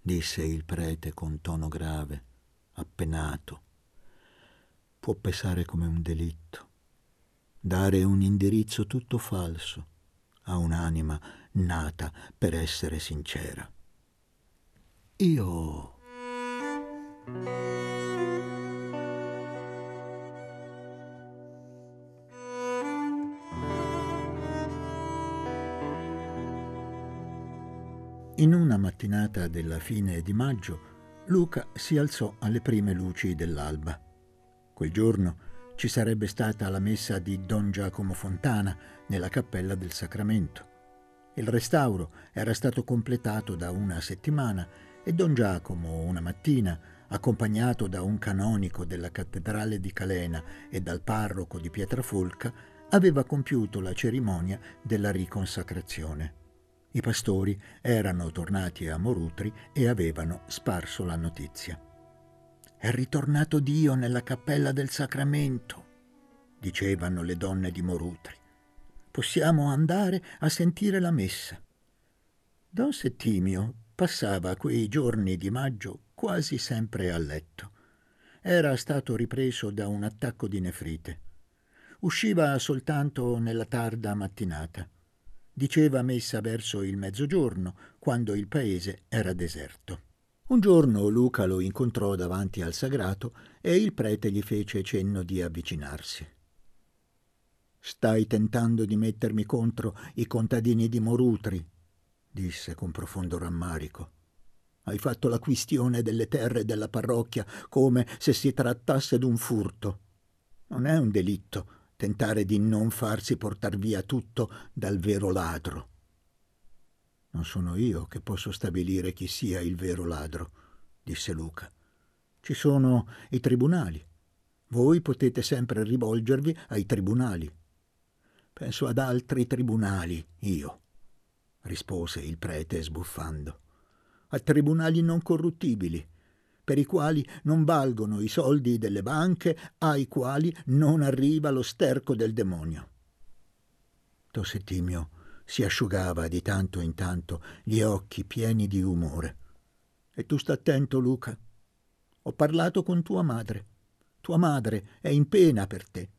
disse 0.00 0.44
il 0.44 0.64
prete 0.64 1.12
con 1.12 1.40
tono 1.40 1.68
grave, 1.68 2.24
appenato, 2.74 3.62
può 5.00 5.14
pesare 5.14 5.64
come 5.64 5.86
un 5.86 6.02
delitto 6.02 6.67
dare 7.60 8.04
un 8.04 8.22
indirizzo 8.22 8.86
tutto 8.86 9.18
falso 9.18 9.86
a 10.42 10.56
un'anima 10.56 11.20
nata 11.52 12.12
per 12.36 12.54
essere 12.54 12.98
sincera. 12.98 13.68
Io... 15.16 15.96
In 28.36 28.54
una 28.54 28.76
mattinata 28.76 29.48
della 29.48 29.80
fine 29.80 30.22
di 30.22 30.32
maggio, 30.32 31.24
Luca 31.26 31.66
si 31.74 31.98
alzò 31.98 32.36
alle 32.38 32.60
prime 32.60 32.92
luci 32.92 33.34
dell'alba. 33.34 34.00
Quel 34.72 34.92
giorno 34.92 35.36
ci 35.78 35.86
sarebbe 35.86 36.26
stata 36.26 36.68
la 36.70 36.80
messa 36.80 37.20
di 37.20 37.46
Don 37.46 37.70
Giacomo 37.70 38.12
Fontana 38.12 38.76
nella 39.06 39.28
cappella 39.28 39.76
del 39.76 39.92
Sacramento. 39.92 40.66
Il 41.36 41.46
restauro 41.46 42.10
era 42.32 42.52
stato 42.52 42.82
completato 42.82 43.54
da 43.54 43.70
una 43.70 44.00
settimana 44.00 44.66
e 45.04 45.12
Don 45.12 45.34
Giacomo, 45.34 46.00
una 46.00 46.20
mattina, 46.20 46.76
accompagnato 47.06 47.86
da 47.86 48.02
un 48.02 48.18
canonico 48.18 48.84
della 48.84 49.12
cattedrale 49.12 49.78
di 49.78 49.92
Calena 49.92 50.42
e 50.68 50.80
dal 50.80 51.00
parroco 51.00 51.60
di 51.60 51.70
Pietrafolca, 51.70 52.52
aveva 52.90 53.22
compiuto 53.22 53.80
la 53.80 53.92
cerimonia 53.92 54.58
della 54.82 55.12
riconsacrazione. 55.12 56.34
I 56.90 57.00
pastori 57.00 57.56
erano 57.80 58.32
tornati 58.32 58.88
a 58.88 58.96
Morutri 58.96 59.52
e 59.72 59.86
avevano 59.86 60.42
sparso 60.46 61.04
la 61.04 61.14
notizia. 61.14 61.80
È 62.78 62.90
ritornato 62.90 63.58
Dio 63.58 63.94
nella 63.94 64.22
cappella 64.22 64.72
del 64.72 64.88
Sacramento, 64.88 65.84
dicevano 66.58 67.22
le 67.22 67.36
donne 67.36 67.70
di 67.70 67.82
Morutri. 67.82 68.34
Possiamo 69.10 69.68
andare 69.68 70.22
a 70.38 70.48
sentire 70.48 71.00
la 71.00 71.10
messa. 71.10 71.60
Don 72.70 72.92
Settimio 72.92 73.74
passava 73.94 74.56
quei 74.56 74.88
giorni 74.88 75.36
di 75.36 75.50
maggio 75.50 76.04
quasi 76.14 76.56
sempre 76.56 77.10
a 77.10 77.18
letto. 77.18 77.72
Era 78.40 78.76
stato 78.76 79.16
ripreso 79.16 79.70
da 79.70 79.88
un 79.88 80.04
attacco 80.04 80.46
di 80.46 80.60
nefrite. 80.60 81.20
Usciva 82.00 82.58
soltanto 82.58 83.38
nella 83.38 83.64
tarda 83.64 84.14
mattinata 84.14 84.88
diceva 85.58 86.02
messa 86.02 86.40
verso 86.40 86.84
il 86.84 86.96
mezzogiorno, 86.96 87.74
quando 87.98 88.36
il 88.36 88.46
paese 88.46 89.02
era 89.08 89.32
deserto. 89.32 90.02
Un 90.48 90.60
giorno 90.60 91.08
Luca 91.08 91.44
lo 91.44 91.60
incontrò 91.60 92.14
davanti 92.14 92.62
al 92.62 92.72
sagrato 92.72 93.34
e 93.60 93.76
il 93.76 93.92
prete 93.92 94.30
gli 94.32 94.40
fece 94.40 94.82
cenno 94.82 95.22
di 95.22 95.42
avvicinarsi. 95.42 96.26
Stai 97.78 98.26
tentando 98.26 98.86
di 98.86 98.96
mettermi 98.96 99.44
contro 99.44 99.94
i 100.14 100.26
contadini 100.26 100.88
di 100.88 101.00
Morutri, 101.00 101.62
disse 102.30 102.74
con 102.74 102.92
profondo 102.92 103.36
rammarico. 103.36 104.12
Hai 104.84 104.96
fatto 104.96 105.28
la 105.28 105.38
quistione 105.38 106.00
delle 106.00 106.28
terre 106.28 106.64
della 106.64 106.88
parrocchia 106.88 107.44
come 107.68 108.06
se 108.18 108.32
si 108.32 108.54
trattasse 108.54 109.18
d'un 109.18 109.36
furto. 109.36 110.00
Non 110.68 110.86
è 110.86 110.96
un 110.96 111.10
delitto, 111.10 111.66
tentare 111.94 112.46
di 112.46 112.58
non 112.58 112.88
farsi 112.88 113.36
portar 113.36 113.76
via 113.76 114.00
tutto 114.00 114.50
dal 114.72 114.98
vero 114.98 115.30
ladro. 115.30 115.88
Non 117.30 117.44
sono 117.44 117.76
io 117.76 118.06
che 118.06 118.20
posso 118.20 118.52
stabilire 118.52 119.12
chi 119.12 119.26
sia 119.26 119.60
il 119.60 119.76
vero 119.76 120.04
ladro, 120.06 120.50
disse 121.02 121.32
Luca. 121.32 121.70
Ci 122.40 122.54
sono 122.54 123.06
i 123.30 123.40
tribunali. 123.40 124.04
Voi 124.68 125.00
potete 125.00 125.42
sempre 125.42 125.82
rivolgervi 125.82 126.56
ai 126.68 126.86
tribunali. 126.86 127.50
Penso 128.52 128.86
ad 128.86 128.98
altri 128.98 129.46
tribunali, 129.46 130.24
io, 130.40 130.80
rispose 131.62 132.20
il 132.20 132.38
prete 132.38 132.82
sbuffando. 132.82 133.60
A 134.28 134.38
tribunali 134.38 135.00
non 135.00 135.22
corruttibili, 135.22 136.06
per 136.64 136.78
i 136.78 136.84
quali 136.84 137.26
non 137.44 137.64
valgono 137.64 138.20
i 138.20 138.28
soldi 138.28 138.78
delle 138.78 139.02
banche, 139.02 139.56
ai 139.78 140.06
quali 140.06 140.54
non 140.66 141.02
arriva 141.02 141.50
lo 141.50 141.62
sterco 141.62 142.14
del 142.14 142.32
demonio. 142.32 142.88
Tossettimio 144.30 145.10
si 145.48 145.64
asciugava 145.64 146.28
di 146.28 146.42
tanto 146.42 146.78
in 146.80 146.92
tanto 146.92 147.42
gli 147.64 147.80
occhi 147.80 148.26
pieni 148.26 148.66
di 148.66 148.82
umore. 148.82 149.36
E 150.12 150.26
tu 150.26 150.36
sta 150.36 150.52
attento, 150.52 150.98
Luca. 150.98 151.34
Ho 152.22 152.32
parlato 152.34 152.82
con 152.82 153.02
tua 153.02 153.22
madre. 153.22 153.66
Tua 154.20 154.36
madre 154.36 154.98
è 155.00 155.08
in 155.08 155.26
pena 155.26 155.66
per 155.66 155.88
te. 155.88 156.10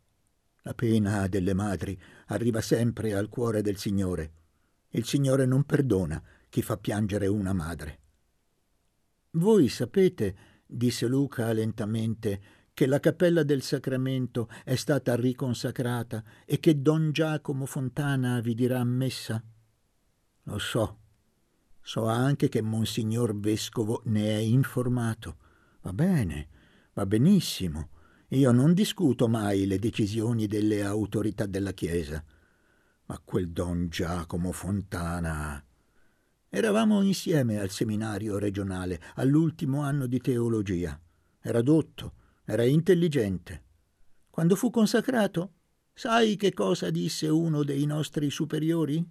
La 0.63 0.73
pena 0.73 1.27
delle 1.27 1.53
madri 1.53 1.97
arriva 2.29 2.59
sempre 2.59 3.13
al 3.13 3.29
cuore 3.29 3.61
del 3.61 3.77
Signore. 3.77 4.31
Il 4.89 5.05
Signore 5.05 5.45
non 5.45 5.63
perdona 5.63 6.19
chi 6.49 6.63
fa 6.63 6.77
piangere 6.77 7.27
una 7.27 7.53
madre. 7.53 7.99
Voi 9.33 9.69
sapete, 9.69 10.35
disse 10.65 11.05
Luca 11.05 11.53
lentamente, 11.53 12.41
che 12.79 12.85
la 12.85 13.01
cappella 13.01 13.43
del 13.43 13.61
Sacramento 13.61 14.47
è 14.63 14.75
stata 14.75 15.13
riconsacrata 15.13 16.23
e 16.45 16.61
che 16.61 16.81
Don 16.81 17.11
Giacomo 17.11 17.65
Fontana 17.65 18.39
vi 18.39 18.55
dirà 18.55 18.81
messa? 18.85 19.43
Lo 20.43 20.57
so. 20.59 20.99
So 21.81 22.05
anche 22.05 22.47
che 22.47 22.61
Monsignor 22.61 23.37
Vescovo 23.37 24.01
ne 24.05 24.29
è 24.29 24.37
informato. 24.37 25.35
Va 25.81 25.91
bene, 25.91 26.47
va 26.93 27.05
benissimo. 27.05 27.89
Io 28.29 28.49
non 28.53 28.73
discuto 28.73 29.27
mai 29.27 29.67
le 29.67 29.77
decisioni 29.77 30.47
delle 30.47 30.81
autorità 30.81 31.47
della 31.47 31.73
Chiesa. 31.73 32.23
Ma 33.07 33.21
quel 33.21 33.49
Don 33.49 33.89
Giacomo 33.89 34.53
Fontana 34.53 35.61
Eravamo 36.47 37.01
insieme 37.01 37.59
al 37.59 37.71
seminario 37.71 38.37
regionale, 38.37 39.01
all'ultimo 39.15 39.81
anno 39.81 40.05
di 40.05 40.21
teologia. 40.21 40.97
Era 41.41 41.61
dotto, 41.61 42.13
era 42.51 42.63
intelligente. 42.63 43.63
Quando 44.29 44.55
fu 44.55 44.69
consacrato, 44.69 45.53
sai 45.93 46.35
che 46.35 46.53
cosa 46.53 46.89
disse 46.89 47.27
uno 47.27 47.63
dei 47.63 47.85
nostri 47.85 48.29
superiori? 48.29 49.07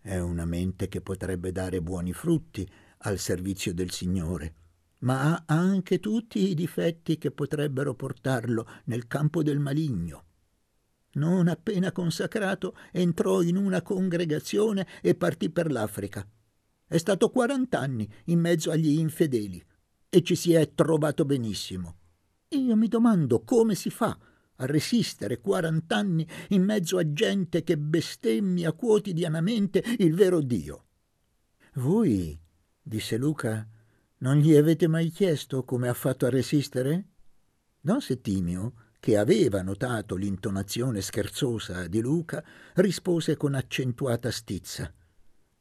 È 0.00 0.18
una 0.18 0.44
mente 0.44 0.88
che 0.88 1.00
potrebbe 1.00 1.50
dare 1.52 1.82
buoni 1.82 2.12
frutti 2.12 2.68
al 2.98 3.18
servizio 3.18 3.74
del 3.74 3.90
Signore, 3.90 4.54
ma 5.00 5.34
ha 5.34 5.44
anche 5.46 5.98
tutti 5.98 6.50
i 6.50 6.54
difetti 6.54 7.18
che 7.18 7.30
potrebbero 7.30 7.94
portarlo 7.94 8.66
nel 8.84 9.06
campo 9.06 9.42
del 9.42 9.58
maligno 9.58 10.24
non 11.14 11.48
appena 11.48 11.92
consacrato, 11.92 12.76
entrò 12.90 13.42
in 13.42 13.56
una 13.56 13.82
congregazione 13.82 14.86
e 15.00 15.14
partì 15.14 15.50
per 15.50 15.70
l'Africa. 15.70 16.26
È 16.86 16.96
stato 16.96 17.30
quarant'anni 17.30 18.08
in 18.26 18.40
mezzo 18.40 18.70
agli 18.70 18.98
infedeli 18.98 19.62
e 20.08 20.22
ci 20.22 20.34
si 20.34 20.54
è 20.54 20.74
trovato 20.74 21.24
benissimo. 21.24 21.98
Io 22.56 22.76
mi 22.76 22.88
domando 22.88 23.42
come 23.42 23.74
si 23.74 23.90
fa 23.90 24.16
a 24.56 24.66
resistere 24.66 25.40
quarant'anni 25.40 26.26
in 26.50 26.62
mezzo 26.62 26.98
a 26.98 27.12
gente 27.12 27.62
che 27.62 27.76
bestemmia 27.76 28.72
quotidianamente 28.72 29.82
il 29.98 30.14
vero 30.14 30.40
Dio. 30.40 30.84
Voi, 31.74 32.40
disse 32.80 33.16
Luca, 33.16 33.66
non 34.18 34.36
gli 34.36 34.54
avete 34.54 34.86
mai 34.86 35.10
chiesto 35.10 35.64
come 35.64 35.88
ha 35.88 35.94
fatto 35.94 36.26
a 36.26 36.30
resistere? 36.30 37.08
Don 37.80 38.00
Settimio 38.00 38.74
che 39.04 39.18
aveva 39.18 39.60
notato 39.60 40.14
l'intonazione 40.14 41.02
scherzosa 41.02 41.86
di 41.88 42.00
Luca, 42.00 42.42
rispose 42.76 43.36
con 43.36 43.54
accentuata 43.54 44.30
stizza. 44.30 44.90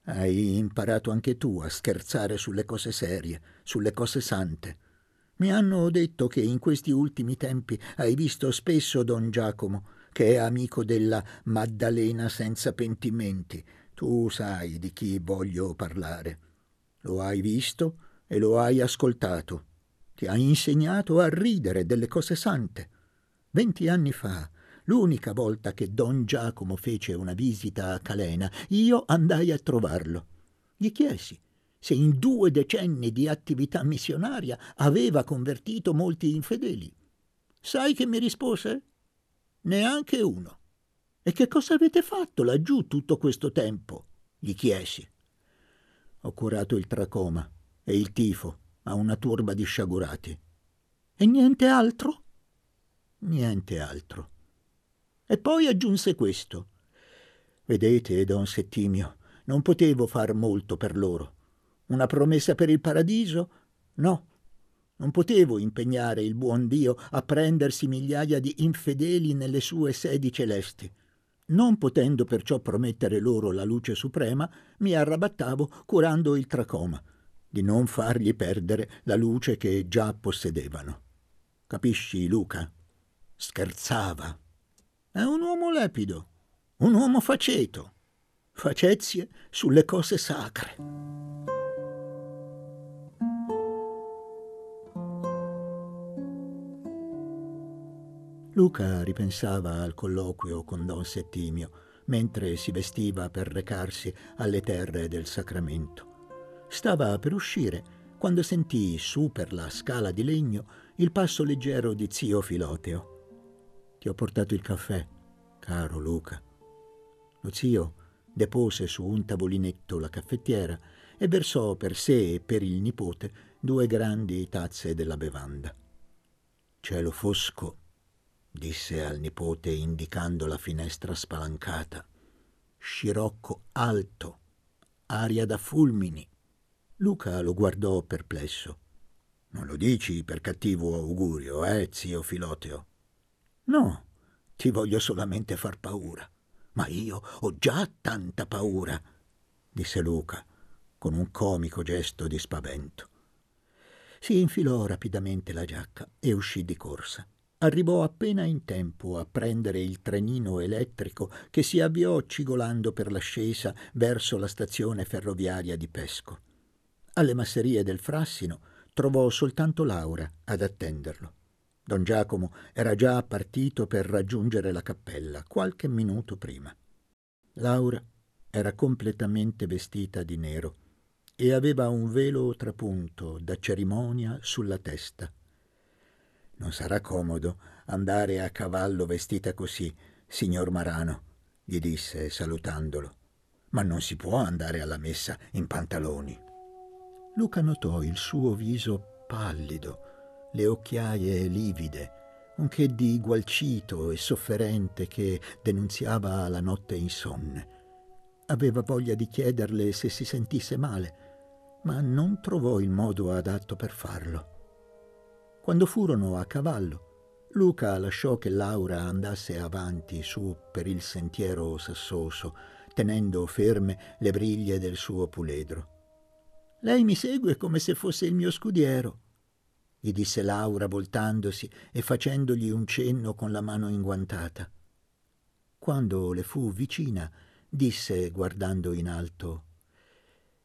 Hai 0.06 0.56
imparato 0.58 1.12
anche 1.12 1.36
tu 1.36 1.60
a 1.60 1.68
scherzare 1.68 2.38
sulle 2.38 2.64
cose 2.64 2.94
serie, 2.94 3.42
sulle 3.64 3.92
cose 3.92 4.22
sante. 4.22 4.78
Mi 5.38 5.52
hanno 5.52 5.90
detto 5.90 6.28
che 6.28 6.42
in 6.42 6.60
questi 6.60 6.92
ultimi 6.92 7.36
tempi 7.36 7.80
hai 7.98 8.16
visto 8.16 8.52
spesso 8.52 9.04
don 9.04 9.32
Giacomo, 9.32 9.88
che 10.12 10.34
è 10.34 10.36
amico 10.36 10.86
della 10.86 11.24
Maddalena 11.46 12.30
senza 12.30 12.74
pentimenti. 12.74 13.64
Tu 13.96 14.30
sai 14.30 14.78
di 14.78 14.94
chi 14.94 15.20
voglio 15.20 15.74
parlare. 15.74 16.40
Lo 17.02 17.22
hai 17.22 17.42
visto 17.42 17.98
e 18.28 18.38
lo 18.38 18.60
hai 18.60 18.80
ascoltato. 18.80 19.66
Ti 20.14 20.28
ha 20.28 20.36
insegnato 20.36 21.20
a 21.20 21.28
ridere 21.30 21.86
delle 21.86 22.08
cose 22.08 22.36
sante. 22.36 22.90
Venti 23.50 23.88
anni 23.88 24.12
fa, 24.12 24.50
l'unica 24.86 25.34
volta 25.34 25.74
che 25.74 25.92
don 25.92 26.26
Giacomo 26.26 26.76
fece 26.76 27.14
una 27.14 27.34
visita 27.34 27.94
a 27.94 28.00
Calena, 28.00 28.52
io 28.70 29.04
andai 29.06 29.52
a 29.52 29.58
trovarlo. 29.58 30.28
Gli 30.78 30.92
chiesi 30.92 31.40
se 31.84 31.96
in 31.96 32.18
due 32.18 32.50
decenni 32.50 33.12
di 33.12 33.28
attività 33.28 33.84
missionaria 33.84 34.58
aveva 34.78 35.26
convertito 35.26 35.94
molti 35.94 36.34
infedeli. 36.34 36.90
Sai 37.60 37.94
che 37.94 38.06
mi 38.06 38.20
rispose? 38.20 38.84
Neanche 39.64 40.22
uno. 40.22 40.60
E 41.22 41.34
che 41.34 41.50
cosa 41.50 41.74
avete 41.74 42.02
fatto 42.02 42.44
laggiù 42.44 42.88
tutto 42.88 43.18
questo 43.18 43.52
tempo? 43.52 44.06
gli 44.40 44.54
chiesi. 44.54 45.06
Ho 46.22 46.32
curato 46.32 46.78
il 46.78 46.88
tracoma 46.88 47.52
e 47.84 47.98
il 47.98 48.14
tifo 48.14 48.60
a 48.84 48.94
una 48.94 49.18
turba 49.18 49.54
di 49.54 49.66
sciagurati. 49.66 50.40
E 51.18 51.26
niente 51.26 51.66
altro? 51.66 52.24
niente 53.20 53.80
altro. 53.82 54.30
E 55.26 55.38
poi 55.38 55.68
aggiunse 55.68 56.16
questo. 56.16 56.68
Vedete, 57.66 58.24
don 58.24 58.48
Settimio, 58.48 59.18
non 59.46 59.62
potevo 59.62 60.08
far 60.08 60.34
molto 60.34 60.78
per 60.78 60.96
loro. 60.96 61.42
Una 61.88 62.06
promessa 62.06 62.56
per 62.56 62.70
il 62.70 62.80
paradiso? 62.80 63.50
No. 63.96 64.28
Non 64.96 65.12
potevo 65.12 65.58
impegnare 65.60 66.24
il 66.24 66.36
buon 66.36 66.68
Dio 66.68 66.96
a 67.12 67.22
prendersi 67.22 67.88
migliaia 67.88 68.40
di 68.40 68.64
infedeli 68.64 69.34
nelle 69.34 69.60
sue 69.60 69.92
sedi 69.92 70.32
celesti. 70.32 70.92
Non 71.46 71.78
potendo 71.78 72.24
perciò 72.24 72.60
promettere 72.60 73.20
loro 73.20 73.52
la 73.52 73.66
luce 73.66 73.96
suprema, 73.96 74.50
mi 74.80 74.96
arrabattavo 74.96 75.70
curando 75.86 76.36
il 76.36 76.48
tracoma, 76.48 77.02
di 77.50 77.62
non 77.62 77.86
fargli 77.86 78.34
perdere 78.34 78.90
la 79.04 79.16
luce 79.16 79.58
che 79.58 79.88
già 79.88 80.14
possedevano. 80.14 81.02
Capisci, 81.68 82.28
Luca? 82.28 82.72
Scherzava. 83.36 84.40
È 85.12 85.22
un 85.22 85.42
uomo 85.42 85.70
lepido, 85.70 86.28
un 86.78 86.94
uomo 86.94 87.20
faceto, 87.20 87.94
facezie 88.52 89.28
sulle 89.50 89.84
cose 89.84 90.18
sacre. 90.18 91.53
Luca 98.56 99.02
ripensava 99.02 99.82
al 99.82 99.96
colloquio 99.96 100.64
con 100.64 100.86
don 100.86 101.04
Settimio 101.04 101.72
mentre 102.06 102.56
si 102.56 102.72
vestiva 102.72 103.30
per 103.32 103.48
recarsi 103.48 104.14
alle 104.38 104.62
terre 104.62 105.08
del 105.08 105.26
sacramento. 105.26 106.66
Stava 106.68 107.18
per 107.18 107.34
uscire 107.34 107.84
quando 108.18 108.44
sentì 108.44 108.98
su 109.00 109.32
per 109.32 109.54
la 109.54 109.72
scala 109.72 110.12
di 110.12 110.24
legno 110.24 110.68
il 110.98 111.12
passo 111.12 111.44
leggero 111.44 111.94
di 111.94 112.08
zio 112.12 112.42
Filoteo. 112.42 113.96
Ti 113.98 114.08
ho 114.10 114.14
portato 114.14 114.54
il 114.54 114.62
caffè, 114.62 115.08
caro 115.60 115.98
Luca. 115.98 116.40
Lo 117.42 117.52
zio 117.52 117.94
depose 118.32 118.86
su 118.86 119.04
un 119.04 119.26
tavolinetto 119.26 119.98
la 119.98 120.10
caffettiera 120.10 120.80
e 121.18 121.28
versò 121.28 121.76
per 121.76 121.96
sé 121.96 122.36
e 122.36 122.40
per 122.40 122.62
il 122.62 122.82
nipote 122.82 123.32
due 123.60 123.88
grandi 123.88 124.48
tazze 124.48 124.94
della 124.94 125.18
bevanda. 125.18 125.74
Cielo 126.80 127.12
fosco 127.12 127.78
disse 128.56 129.04
al 129.04 129.20
nipote 129.20 129.72
indicando 129.72 130.46
la 130.46 130.60
finestra 130.60 131.16
spalancata. 131.16 132.06
Scirocco 132.78 133.64
alto, 133.72 134.40
aria 135.08 135.46
da 135.48 135.58
fulmini. 135.58 136.26
Luca 136.98 137.42
lo 137.42 137.56
guardò 137.56 138.04
perplesso. 138.04 138.80
Non 139.50 139.66
lo 139.66 139.76
dici 139.76 140.24
per 140.24 140.40
cattivo 140.40 140.94
augurio, 140.96 141.66
eh, 141.66 141.90
zio 141.92 142.22
Filoteo? 142.22 142.88
No, 143.66 144.06
ti 144.56 144.70
voglio 144.70 145.00
solamente 145.00 145.58
far 145.58 145.80
paura. 145.80 146.30
Ma 146.74 146.88
io 146.88 147.22
ho 147.40 147.56
già 147.58 147.90
tanta 148.02 148.46
paura, 148.46 149.02
disse 149.70 150.00
Luca, 150.00 150.46
con 150.98 151.14
un 151.14 151.32
comico 151.32 151.82
gesto 151.82 152.28
di 152.28 152.38
spavento. 152.38 153.10
Si 154.20 154.40
infilò 154.40 154.86
rapidamente 154.86 155.54
la 155.54 155.66
giacca 155.66 156.10
e 156.20 156.34
uscì 156.34 156.64
di 156.64 156.76
corsa 156.76 157.28
arrivò 157.64 158.04
appena 158.04 158.44
in 158.44 158.66
tempo 158.66 159.18
a 159.18 159.26
prendere 159.26 159.80
il 159.80 160.02
trenino 160.02 160.60
elettrico 160.60 161.32
che 161.50 161.64
si 161.64 161.80
avviò 161.80 162.22
cigolando 162.22 162.92
per 162.92 163.12
l'ascesa 163.12 163.74
verso 163.94 164.38
la 164.38 164.48
stazione 164.48 165.06
ferroviaria 165.06 165.78
di 165.78 165.88
Pesco. 165.88 166.40
Alle 167.14 167.34
masserie 167.34 167.84
del 167.84 168.00
Frassino 168.00 168.60
trovò 168.92 169.30
soltanto 169.30 169.86
Laura 169.86 170.30
ad 170.44 170.62
attenderlo. 170.62 171.34
Don 171.86 172.04
Giacomo 172.04 172.54
era 172.74 172.96
già 172.96 173.22
partito 173.24 173.88
per 173.88 174.06
raggiungere 174.06 174.72
la 174.72 174.82
cappella 174.82 175.44
qualche 175.48 175.88
minuto 175.88 176.36
prima. 176.36 176.76
Laura 177.58 178.02
era 178.50 178.74
completamente 178.74 179.68
vestita 179.68 180.24
di 180.24 180.38
nero 180.38 180.76
e 181.36 181.54
aveva 181.54 181.88
un 181.88 182.12
velo 182.12 182.56
trapunto 182.56 183.38
da 183.42 183.56
cerimonia 183.56 184.38
sulla 184.42 184.78
testa. 184.78 185.32
Non 186.58 186.72
sarà 186.72 187.02
comodo 187.02 187.58
andare 187.86 188.42
a 188.42 188.50
cavallo 188.50 189.06
vestita 189.06 189.54
così, 189.54 189.94
signor 190.28 190.70
Marano, 190.72 191.24
gli 191.64 191.80
disse 191.80 192.30
salutandolo. 192.30 193.16
Ma 193.70 193.82
non 193.82 194.02
si 194.02 194.16
può 194.16 194.38
andare 194.38 194.82
alla 194.82 194.98
messa 194.98 195.38
in 195.54 195.68
pantaloni. 195.68 196.40
Luca 197.36 197.62
notò 197.62 198.04
il 198.04 198.16
suo 198.16 198.54
viso 198.54 199.26
pallido, 199.28 200.50
le 200.54 200.68
occhiaie 200.68 201.48
livide, 201.48 202.12
un 202.58 202.68
che 202.68 202.94
di 202.94 203.20
gualcito 203.20 204.12
e 204.12 204.18
sofferente 204.18 205.08
che 205.08 205.42
denunziava 205.64 206.48
la 206.50 206.62
notte 206.62 206.96
insonne. 206.96 207.68
Aveva 208.48 208.82
voglia 208.82 209.16
di 209.16 209.28
chiederle 209.28 209.92
se 209.92 210.10
si 210.10 210.26
sentisse 210.26 210.78
male, 210.78 211.80
ma 211.84 212.00
non 212.02 212.40
trovò 212.42 212.80
il 212.80 212.92
modo 212.92 213.32
adatto 213.32 213.76
per 213.76 213.90
farlo. 213.90 214.53
Quando 215.64 215.86
furono 215.86 216.36
a 216.36 216.46
cavallo, 216.46 217.48
Luca 217.52 217.98
lasciò 217.98 218.38
che 218.38 218.50
Laura 218.50 219.04
andasse 219.04 219.58
avanti 219.58 220.22
su 220.22 220.54
per 220.70 220.88
il 220.88 221.02
sentiero 221.02 221.78
sassoso, 221.78 222.54
tenendo 222.94 223.48
ferme 223.48 224.18
le 224.20 224.32
briglie 224.32 224.78
del 224.78 224.98
suo 224.98 225.30
puledro. 225.30 225.88
Lei 226.82 227.06
mi 227.06 227.16
segue 227.16 227.56
come 227.56 227.80
se 227.80 227.96
fosse 227.96 228.26
il 228.26 228.36
mio 228.36 228.52
scudiero, 228.52 229.20
gli 230.02 230.12
disse 230.12 230.42
Laura 230.42 230.88
voltandosi 230.88 231.70
e 231.94 232.02
facendogli 232.02 232.70
un 232.70 232.86
cenno 232.86 233.34
con 233.34 233.54
la 233.54 233.62
mano 233.62 233.88
inguantata. 233.88 234.70
Quando 235.80 236.34
le 236.34 236.44
fu 236.44 236.74
vicina, 236.74 237.32
disse 237.70 238.32
guardando 238.32 238.92
in 238.92 239.08
alto 239.08 239.64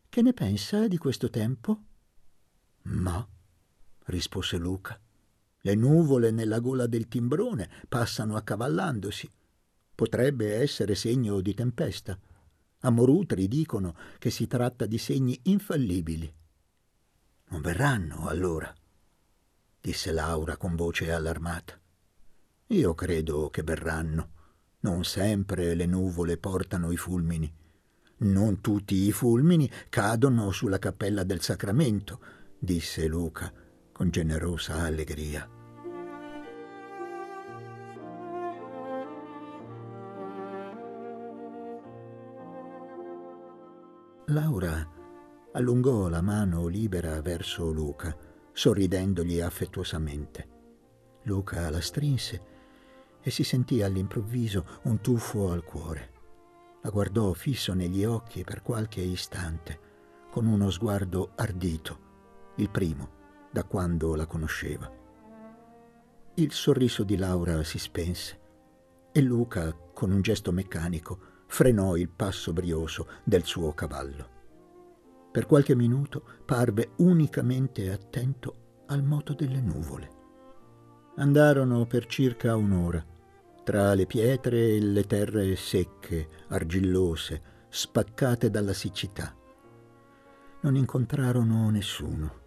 Che 0.09 0.23
ne 0.23 0.33
pensa 0.33 0.89
di 0.89 0.99
questo 0.99 1.31
tempo? 1.31 1.83
Ma 2.83 3.25
rispose 4.09 4.57
Luca. 4.57 4.99
Le 5.61 5.75
nuvole 5.75 6.31
nella 6.31 6.61
gola 6.61 6.87
del 6.87 7.09
timbrone 7.09 7.69
passano 7.89 8.37
accavallandosi. 8.37 9.31
Potrebbe 9.95 10.55
essere 10.55 10.95
segno 10.95 11.41
di 11.41 11.55
tempesta. 11.55 12.19
A 12.81 12.91
Morutri 12.91 13.49
dicono 13.49 13.97
che 14.19 14.31
si 14.31 14.47
tratta 14.47 14.87
di 14.87 14.99
segni 14.99 15.39
infallibili. 15.45 16.33
Non 17.51 17.61
verranno 17.61 18.29
allora, 18.29 18.73
disse 19.81 20.13
Laura 20.13 20.57
con 20.57 20.77
voce 20.77 21.11
allarmata. 21.11 21.79
Io 22.69 22.95
credo 22.95 23.51
che 23.51 23.63
verranno. 23.63 24.37
Non 24.81 25.05
sempre 25.05 25.75
le 25.75 25.87
nuvole 25.87 26.37
portano 26.37 26.93
i 26.93 26.97
fulmini. 26.97 27.53
Non 28.19 28.61
tutti 28.61 28.95
i 28.95 29.13
fulmini 29.13 29.69
cadono 29.89 30.53
sulla 30.53 30.79
cappella 30.79 31.25
del 31.25 31.41
sacramento, 31.41 32.21
disse 32.59 33.07
Luca 33.09 33.53
con 33.99 34.11
generosa 34.11 34.85
allegria. 34.85 35.51
Laura 44.27 44.89
allungò 45.51 46.07
la 46.07 46.23
mano 46.23 46.69
libera 46.69 47.21
verso 47.23 47.73
Luca, 47.73 48.17
sorridendogli 48.53 49.41
affettuosamente. 49.41 50.49
Luca 51.23 51.69
la 51.69 51.81
strinse 51.81 52.43
e 53.21 53.31
si 53.33 53.43
sentì 53.43 53.83
all'improvviso 53.83 54.65
un 54.83 55.01
tuffo 55.01 55.51
al 55.51 55.65
cuore. 55.65 56.13
La 56.83 56.91
guardò 56.91 57.33
fisso 57.33 57.75
negli 57.75 58.05
occhi 58.05 58.45
per 58.45 58.63
qualche 58.63 59.01
istante, 59.01 59.81
con 60.31 60.47
uno 60.47 60.71
sguardo 60.71 61.33
ardito, 61.35 61.99
il 62.59 62.71
primo 62.71 63.17
da 63.51 63.65
quando 63.65 64.15
la 64.15 64.27
conosceva. 64.27 64.91
Il 66.35 66.53
sorriso 66.53 67.03
di 67.03 67.17
Laura 67.17 67.65
si 67.65 67.79
spense 67.79 68.39
e 69.11 69.21
Luca, 69.21 69.75
con 69.93 70.13
un 70.13 70.21
gesto 70.21 70.53
meccanico, 70.53 71.19
frenò 71.47 71.97
il 71.97 72.09
passo 72.09 72.53
brioso 72.53 73.09
del 73.25 73.45
suo 73.45 73.73
cavallo. 73.73 74.37
Per 75.33 75.47
qualche 75.47 75.75
minuto 75.75 76.23
parve 76.45 76.93
unicamente 76.99 77.91
attento 77.91 78.85
al 78.87 79.03
moto 79.03 79.35
delle 79.35 79.61
nuvole. 79.61 80.11
Andarono 81.17 81.85
per 81.87 82.07
circa 82.07 82.55
un'ora, 82.55 83.05
tra 83.65 83.93
le 83.95 84.07
pietre 84.07 84.77
e 84.77 84.81
le 84.81 85.05
terre 85.05 85.57
secche, 85.57 86.29
argillose, 86.49 87.43
spaccate 87.69 88.51
dalla 88.51 88.73
siccità. 88.73 89.35
Non 90.61 90.77
incontrarono 90.77 91.69
nessuno 91.71 92.47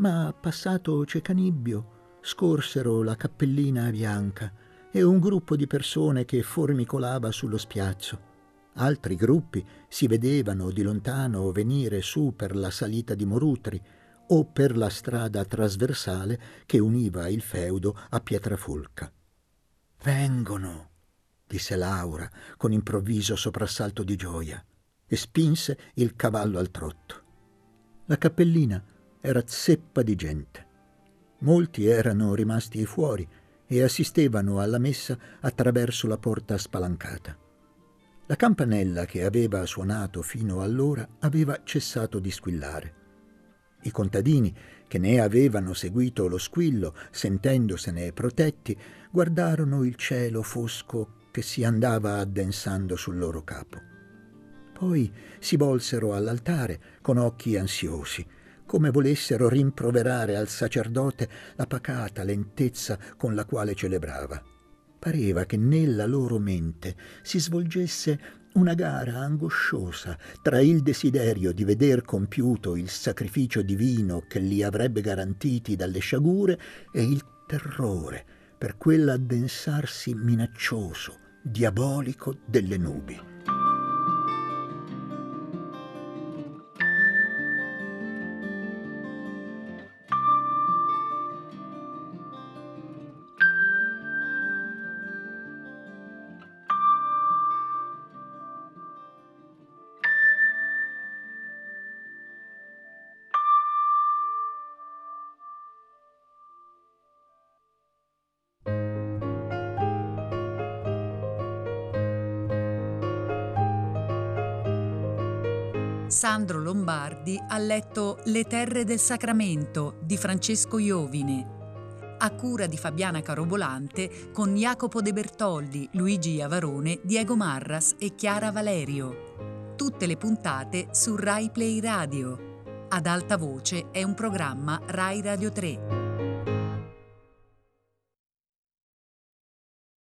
ma 0.00 0.34
passato 0.38 1.04
Cecanibbio 1.04 2.18
scorsero 2.22 3.02
la 3.02 3.16
cappellina 3.16 3.90
bianca 3.90 4.50
e 4.90 5.02
un 5.02 5.18
gruppo 5.18 5.56
di 5.56 5.66
persone 5.66 6.24
che 6.24 6.42
formicolava 6.42 7.30
sullo 7.30 7.58
spiazzo. 7.58 8.28
Altri 8.74 9.14
gruppi 9.14 9.64
si 9.88 10.06
vedevano 10.06 10.70
di 10.70 10.82
lontano 10.82 11.52
venire 11.52 12.00
su 12.00 12.32
per 12.34 12.56
la 12.56 12.70
salita 12.70 13.14
di 13.14 13.26
Morutri 13.26 13.80
o 14.28 14.44
per 14.46 14.76
la 14.76 14.88
strada 14.88 15.44
trasversale 15.44 16.40
che 16.64 16.78
univa 16.78 17.28
il 17.28 17.42
feudo 17.42 17.94
a 18.08 18.20
Pietrafolca. 18.20 19.12
Vengono, 20.02 20.88
disse 21.46 21.76
Laura 21.76 22.30
con 22.56 22.72
improvviso 22.72 23.36
soprassalto 23.36 24.02
di 24.02 24.16
gioia 24.16 24.64
e 25.06 25.16
spinse 25.16 25.78
il 25.94 26.16
cavallo 26.16 26.58
al 26.58 26.70
trotto. 26.70 27.22
La 28.06 28.16
cappellina 28.16 28.82
era 29.20 29.42
zeppa 29.44 30.02
di 30.02 30.14
gente. 30.14 30.66
Molti 31.40 31.86
erano 31.86 32.34
rimasti 32.34 32.84
fuori 32.86 33.26
e 33.66 33.82
assistevano 33.82 34.60
alla 34.60 34.78
messa 34.78 35.18
attraverso 35.40 36.06
la 36.06 36.16
porta 36.16 36.56
spalancata. 36.56 37.36
La 38.26 38.36
campanella 38.36 39.04
che 39.06 39.24
aveva 39.24 39.66
suonato 39.66 40.22
fino 40.22 40.62
allora 40.62 41.06
aveva 41.20 41.60
cessato 41.64 42.18
di 42.18 42.30
squillare. 42.30 42.94
I 43.82 43.90
contadini, 43.90 44.54
che 44.86 44.98
ne 44.98 45.20
avevano 45.20 45.72
seguito 45.72 46.26
lo 46.26 46.38
squillo, 46.38 46.94
sentendosene 47.10 48.12
protetti, 48.12 48.76
guardarono 49.10 49.84
il 49.84 49.96
cielo 49.96 50.42
fosco 50.42 51.28
che 51.30 51.42
si 51.42 51.64
andava 51.64 52.18
addensando 52.18 52.96
sul 52.96 53.18
loro 53.18 53.42
capo. 53.42 53.78
Poi 54.72 55.12
si 55.38 55.56
volsero 55.56 56.14
all'altare 56.14 56.80
con 57.02 57.18
occhi 57.18 57.56
ansiosi, 57.56 58.26
come 58.70 58.90
volessero 58.90 59.48
rimproverare 59.48 60.36
al 60.36 60.46
sacerdote 60.46 61.28
la 61.56 61.66
pacata 61.66 62.22
lentezza 62.22 62.96
con 63.16 63.34
la 63.34 63.44
quale 63.44 63.74
celebrava. 63.74 64.40
Pareva 64.96 65.44
che 65.44 65.56
nella 65.56 66.06
loro 66.06 66.38
mente 66.38 66.94
si 67.20 67.40
svolgesse 67.40 68.20
una 68.52 68.74
gara 68.74 69.18
angosciosa 69.18 70.16
tra 70.40 70.60
il 70.60 70.82
desiderio 70.82 71.50
di 71.50 71.64
veder 71.64 72.02
compiuto 72.02 72.76
il 72.76 72.88
sacrificio 72.88 73.60
divino 73.60 74.22
che 74.28 74.38
li 74.38 74.62
avrebbe 74.62 75.00
garantiti 75.00 75.74
dalle 75.74 75.98
sciagure 75.98 76.56
e 76.92 77.02
il 77.02 77.24
terrore 77.48 78.24
per 78.56 78.76
quell'addensarsi 78.76 80.14
minaccioso, 80.14 81.16
diabolico 81.42 82.36
delle 82.46 82.76
nubi. 82.76 83.29
Sandro 116.20 116.60
Lombardi 116.60 117.42
ha 117.48 117.56
letto 117.56 118.18
Le 118.24 118.44
terre 118.44 118.84
del 118.84 118.98
Sacramento 118.98 119.96
di 120.02 120.18
Francesco 120.18 120.76
Iovine, 120.76 122.16
a 122.18 122.30
cura 122.32 122.66
di 122.66 122.76
Fabiana 122.76 123.22
Carobolante 123.22 124.30
con 124.30 124.54
Jacopo 124.54 125.00
De 125.00 125.14
Bertoldi, 125.14 125.88
Luigi 125.92 126.32
Iavarone, 126.32 127.00
Diego 127.02 127.36
Marras 127.36 127.94
e 127.98 128.14
Chiara 128.16 128.52
Valerio. 128.52 129.72
Tutte 129.76 130.04
le 130.04 130.18
puntate 130.18 130.88
su 130.90 131.16
Rai 131.16 131.48
Play 131.48 131.80
Radio. 131.80 132.84
Ad 132.90 133.06
alta 133.06 133.38
voce 133.38 133.90
è 133.90 134.02
un 134.02 134.12
programma 134.12 134.78
Rai 134.88 135.22
Radio 135.22 135.50
3. 135.50 135.99